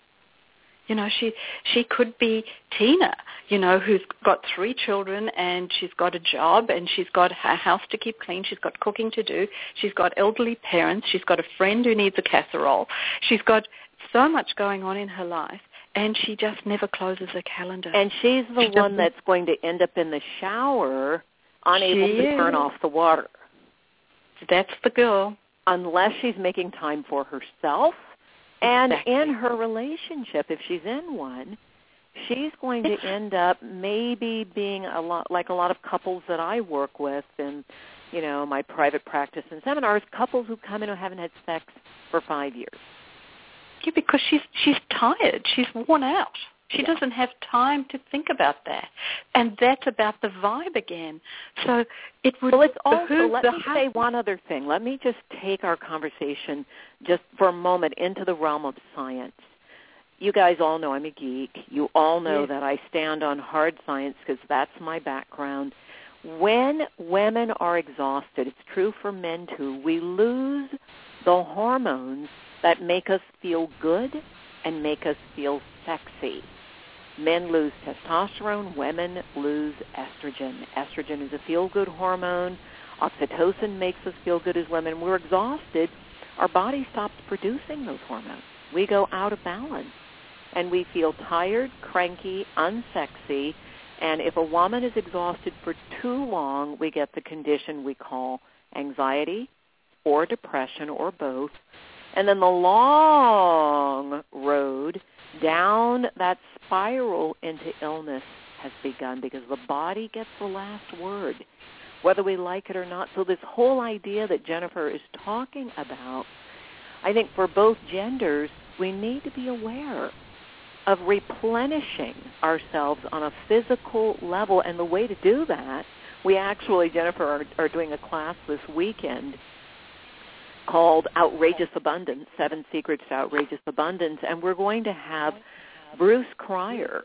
[0.89, 1.33] You know, she
[1.73, 2.45] she could be
[2.77, 3.15] Tina,
[3.49, 7.55] you know, who's got three children and she's got a job and she's got her
[7.55, 9.47] house to keep clean, she's got cooking to do,
[9.81, 12.87] she's got elderly parents, she's got a friend who needs a casserole.
[13.23, 13.67] She's got
[14.13, 15.61] so much going on in her life
[15.97, 17.91] and she just never closes her calendar.
[17.95, 21.23] And she's the She one that's going to end up in the shower
[21.67, 23.29] unable to turn off the water
[24.51, 25.37] that's the girl.
[25.67, 27.95] unless she's making time for herself
[28.61, 29.15] and Exactly.
[29.15, 31.57] in her relationship if she's in one
[32.29, 36.39] she's going to end up maybe being a lot like a lot of couples that
[36.41, 37.65] I work with in
[38.13, 41.65] you know my private practice and seminars couples who come in who haven't had sex
[42.11, 42.69] for 5 years
[43.85, 45.47] Yeah, because she's she's tired.
[45.55, 46.37] She's worn out.
[46.69, 46.95] She Yeah.
[46.95, 48.89] doesn't have time to think about that,
[49.35, 51.21] and that's about the vibe again.
[51.65, 51.85] So
[52.25, 54.67] it would Well, it's also, let me say one other thing.
[54.67, 56.65] Let me just take our conversation
[57.03, 59.39] just for a moment into the realm of science.
[60.19, 61.51] You guys all know I'm a geek.
[61.69, 62.49] You all know Yes.
[62.49, 65.75] that I stand on hard science because that's my background.
[66.25, 70.71] when women are exhausted, it's true for men too, we lose
[71.27, 72.31] the hormones
[72.65, 74.11] that make us feel good
[74.65, 76.43] and make us feel sexy.
[77.19, 80.65] Men lose testosterone, women lose estrogen.
[80.75, 82.59] Estrogen is a feel-good hormone.
[83.01, 85.01] Oxytocin makes us feel good as women.
[85.01, 85.91] We're exhausted.
[86.39, 88.43] Our body stops producing those hormones.
[88.75, 89.93] We go out of balance.
[90.55, 93.55] And we feel tired, cranky, unsexy.
[94.01, 98.41] And if a woman is exhausted for too long, we get the condition we call
[98.75, 99.51] anxiety
[100.05, 101.51] or depression or both.
[102.15, 105.01] And then the long road
[105.43, 108.23] down that spiral into illness
[108.61, 111.37] has begun because the body gets the last word,
[112.03, 113.09] whether we like it or not.
[113.15, 116.25] So this whole idea that Jennifer is talking about,
[117.03, 120.11] I think for both genders, we need to be aware
[120.87, 124.61] of replenishing ourselves on a physical level.
[124.61, 125.85] And the way to do that,
[126.25, 129.35] we actually, Jennifer, are, are doing a class this weekend
[130.67, 134.19] called Outrageous Abundance, Seven Secrets to Outrageous Abundance.
[134.27, 135.35] And we're going to have
[135.99, 137.05] Bruce Cryer,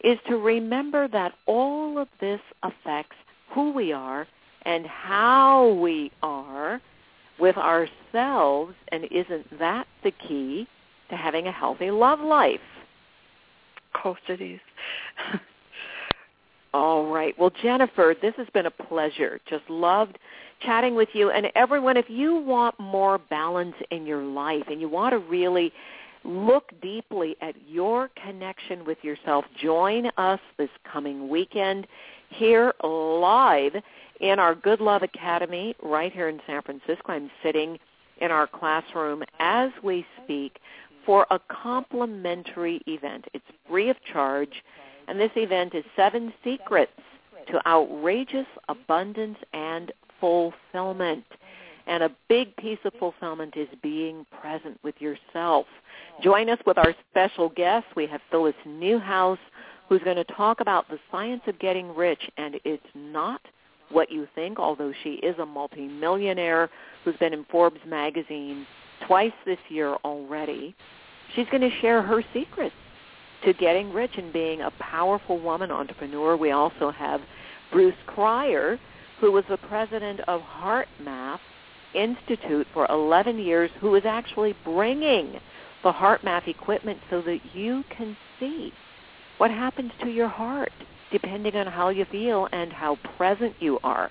[0.02, 3.16] is to remember that all of this affects
[3.54, 4.26] who we are
[4.62, 6.80] and how we are
[7.38, 10.66] with ourselves, and isn't that the key
[11.10, 12.60] to having a healthy love life?
[14.28, 14.60] Is.
[16.74, 17.34] All right.
[17.38, 19.40] Well, Jennifer, this has been a pleasure.
[19.48, 20.18] Just loved
[20.60, 21.30] chatting with you.
[21.30, 25.72] And everyone, if you want more balance in your life and you want to really
[26.24, 31.86] look deeply at your connection with yourself, join us this coming weekend
[32.30, 33.72] here live
[34.20, 37.12] in our Good Love Academy right here in San Francisco.
[37.12, 37.78] I'm sitting
[38.20, 40.58] in our classroom as we speak
[41.04, 43.26] for a complimentary event.
[43.34, 44.62] It's free of charge,
[45.08, 46.92] and this event is Seven Secrets
[47.50, 51.24] to outrageous abundance and fulfillment.
[51.86, 55.66] And a big piece of fulfillment is being present with yourself.
[56.22, 57.86] Join us with our special guest.
[57.94, 59.38] We have Phyllis Newhouse,
[59.88, 62.22] who's going to talk about the science of getting rich.
[62.38, 63.42] And it's not
[63.90, 66.70] what you think, although she is a multimillionaire
[67.04, 68.66] who's been in Forbes magazine
[69.06, 70.74] twice this year already.
[71.34, 72.74] She's going to share her secrets
[73.44, 76.36] to getting rich and being a powerful woman entrepreneur.
[76.36, 77.20] We also have
[77.72, 78.78] Bruce Cryer,
[79.20, 81.40] who was the president of HeartMath
[81.94, 85.38] Institute for 11 years, who is actually bringing
[85.82, 88.72] the HeartMath equipment so that you can see
[89.38, 90.72] what happens to your heart
[91.12, 94.10] depending on how you feel and how present you are.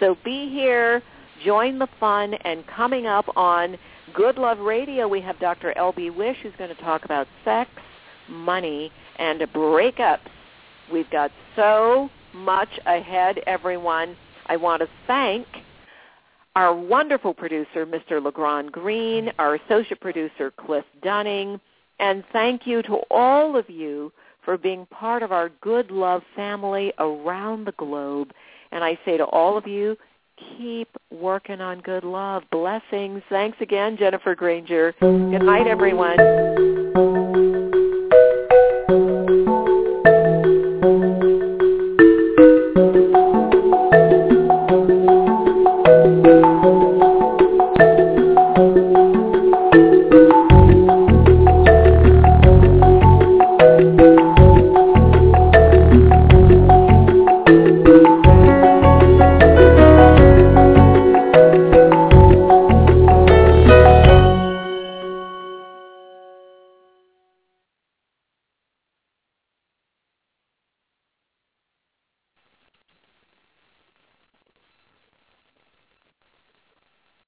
[0.00, 1.02] So be here,
[1.44, 3.78] join the fun, and coming up on
[4.14, 5.76] Good Love Radio, we have Dr.
[5.76, 6.10] L.B.
[6.10, 7.70] Wish who's going to talk about sex,
[8.28, 10.20] money, and breakups.
[10.92, 14.16] We've got so much ahead, everyone.
[14.46, 15.46] I want to thank
[16.56, 18.22] our wonderful producer, Mr.
[18.22, 21.58] LeGrand Green, our associate producer, Cliff Dunning,
[21.98, 24.12] and thank you to all of you
[24.44, 28.32] for being part of our good love family around the globe.
[28.72, 29.96] And I say to all of you,
[30.36, 32.42] keep working on good love.
[32.50, 33.22] Blessings.
[33.28, 34.94] Thanks again, Jennifer Granger.
[35.00, 36.81] Good night, everyone.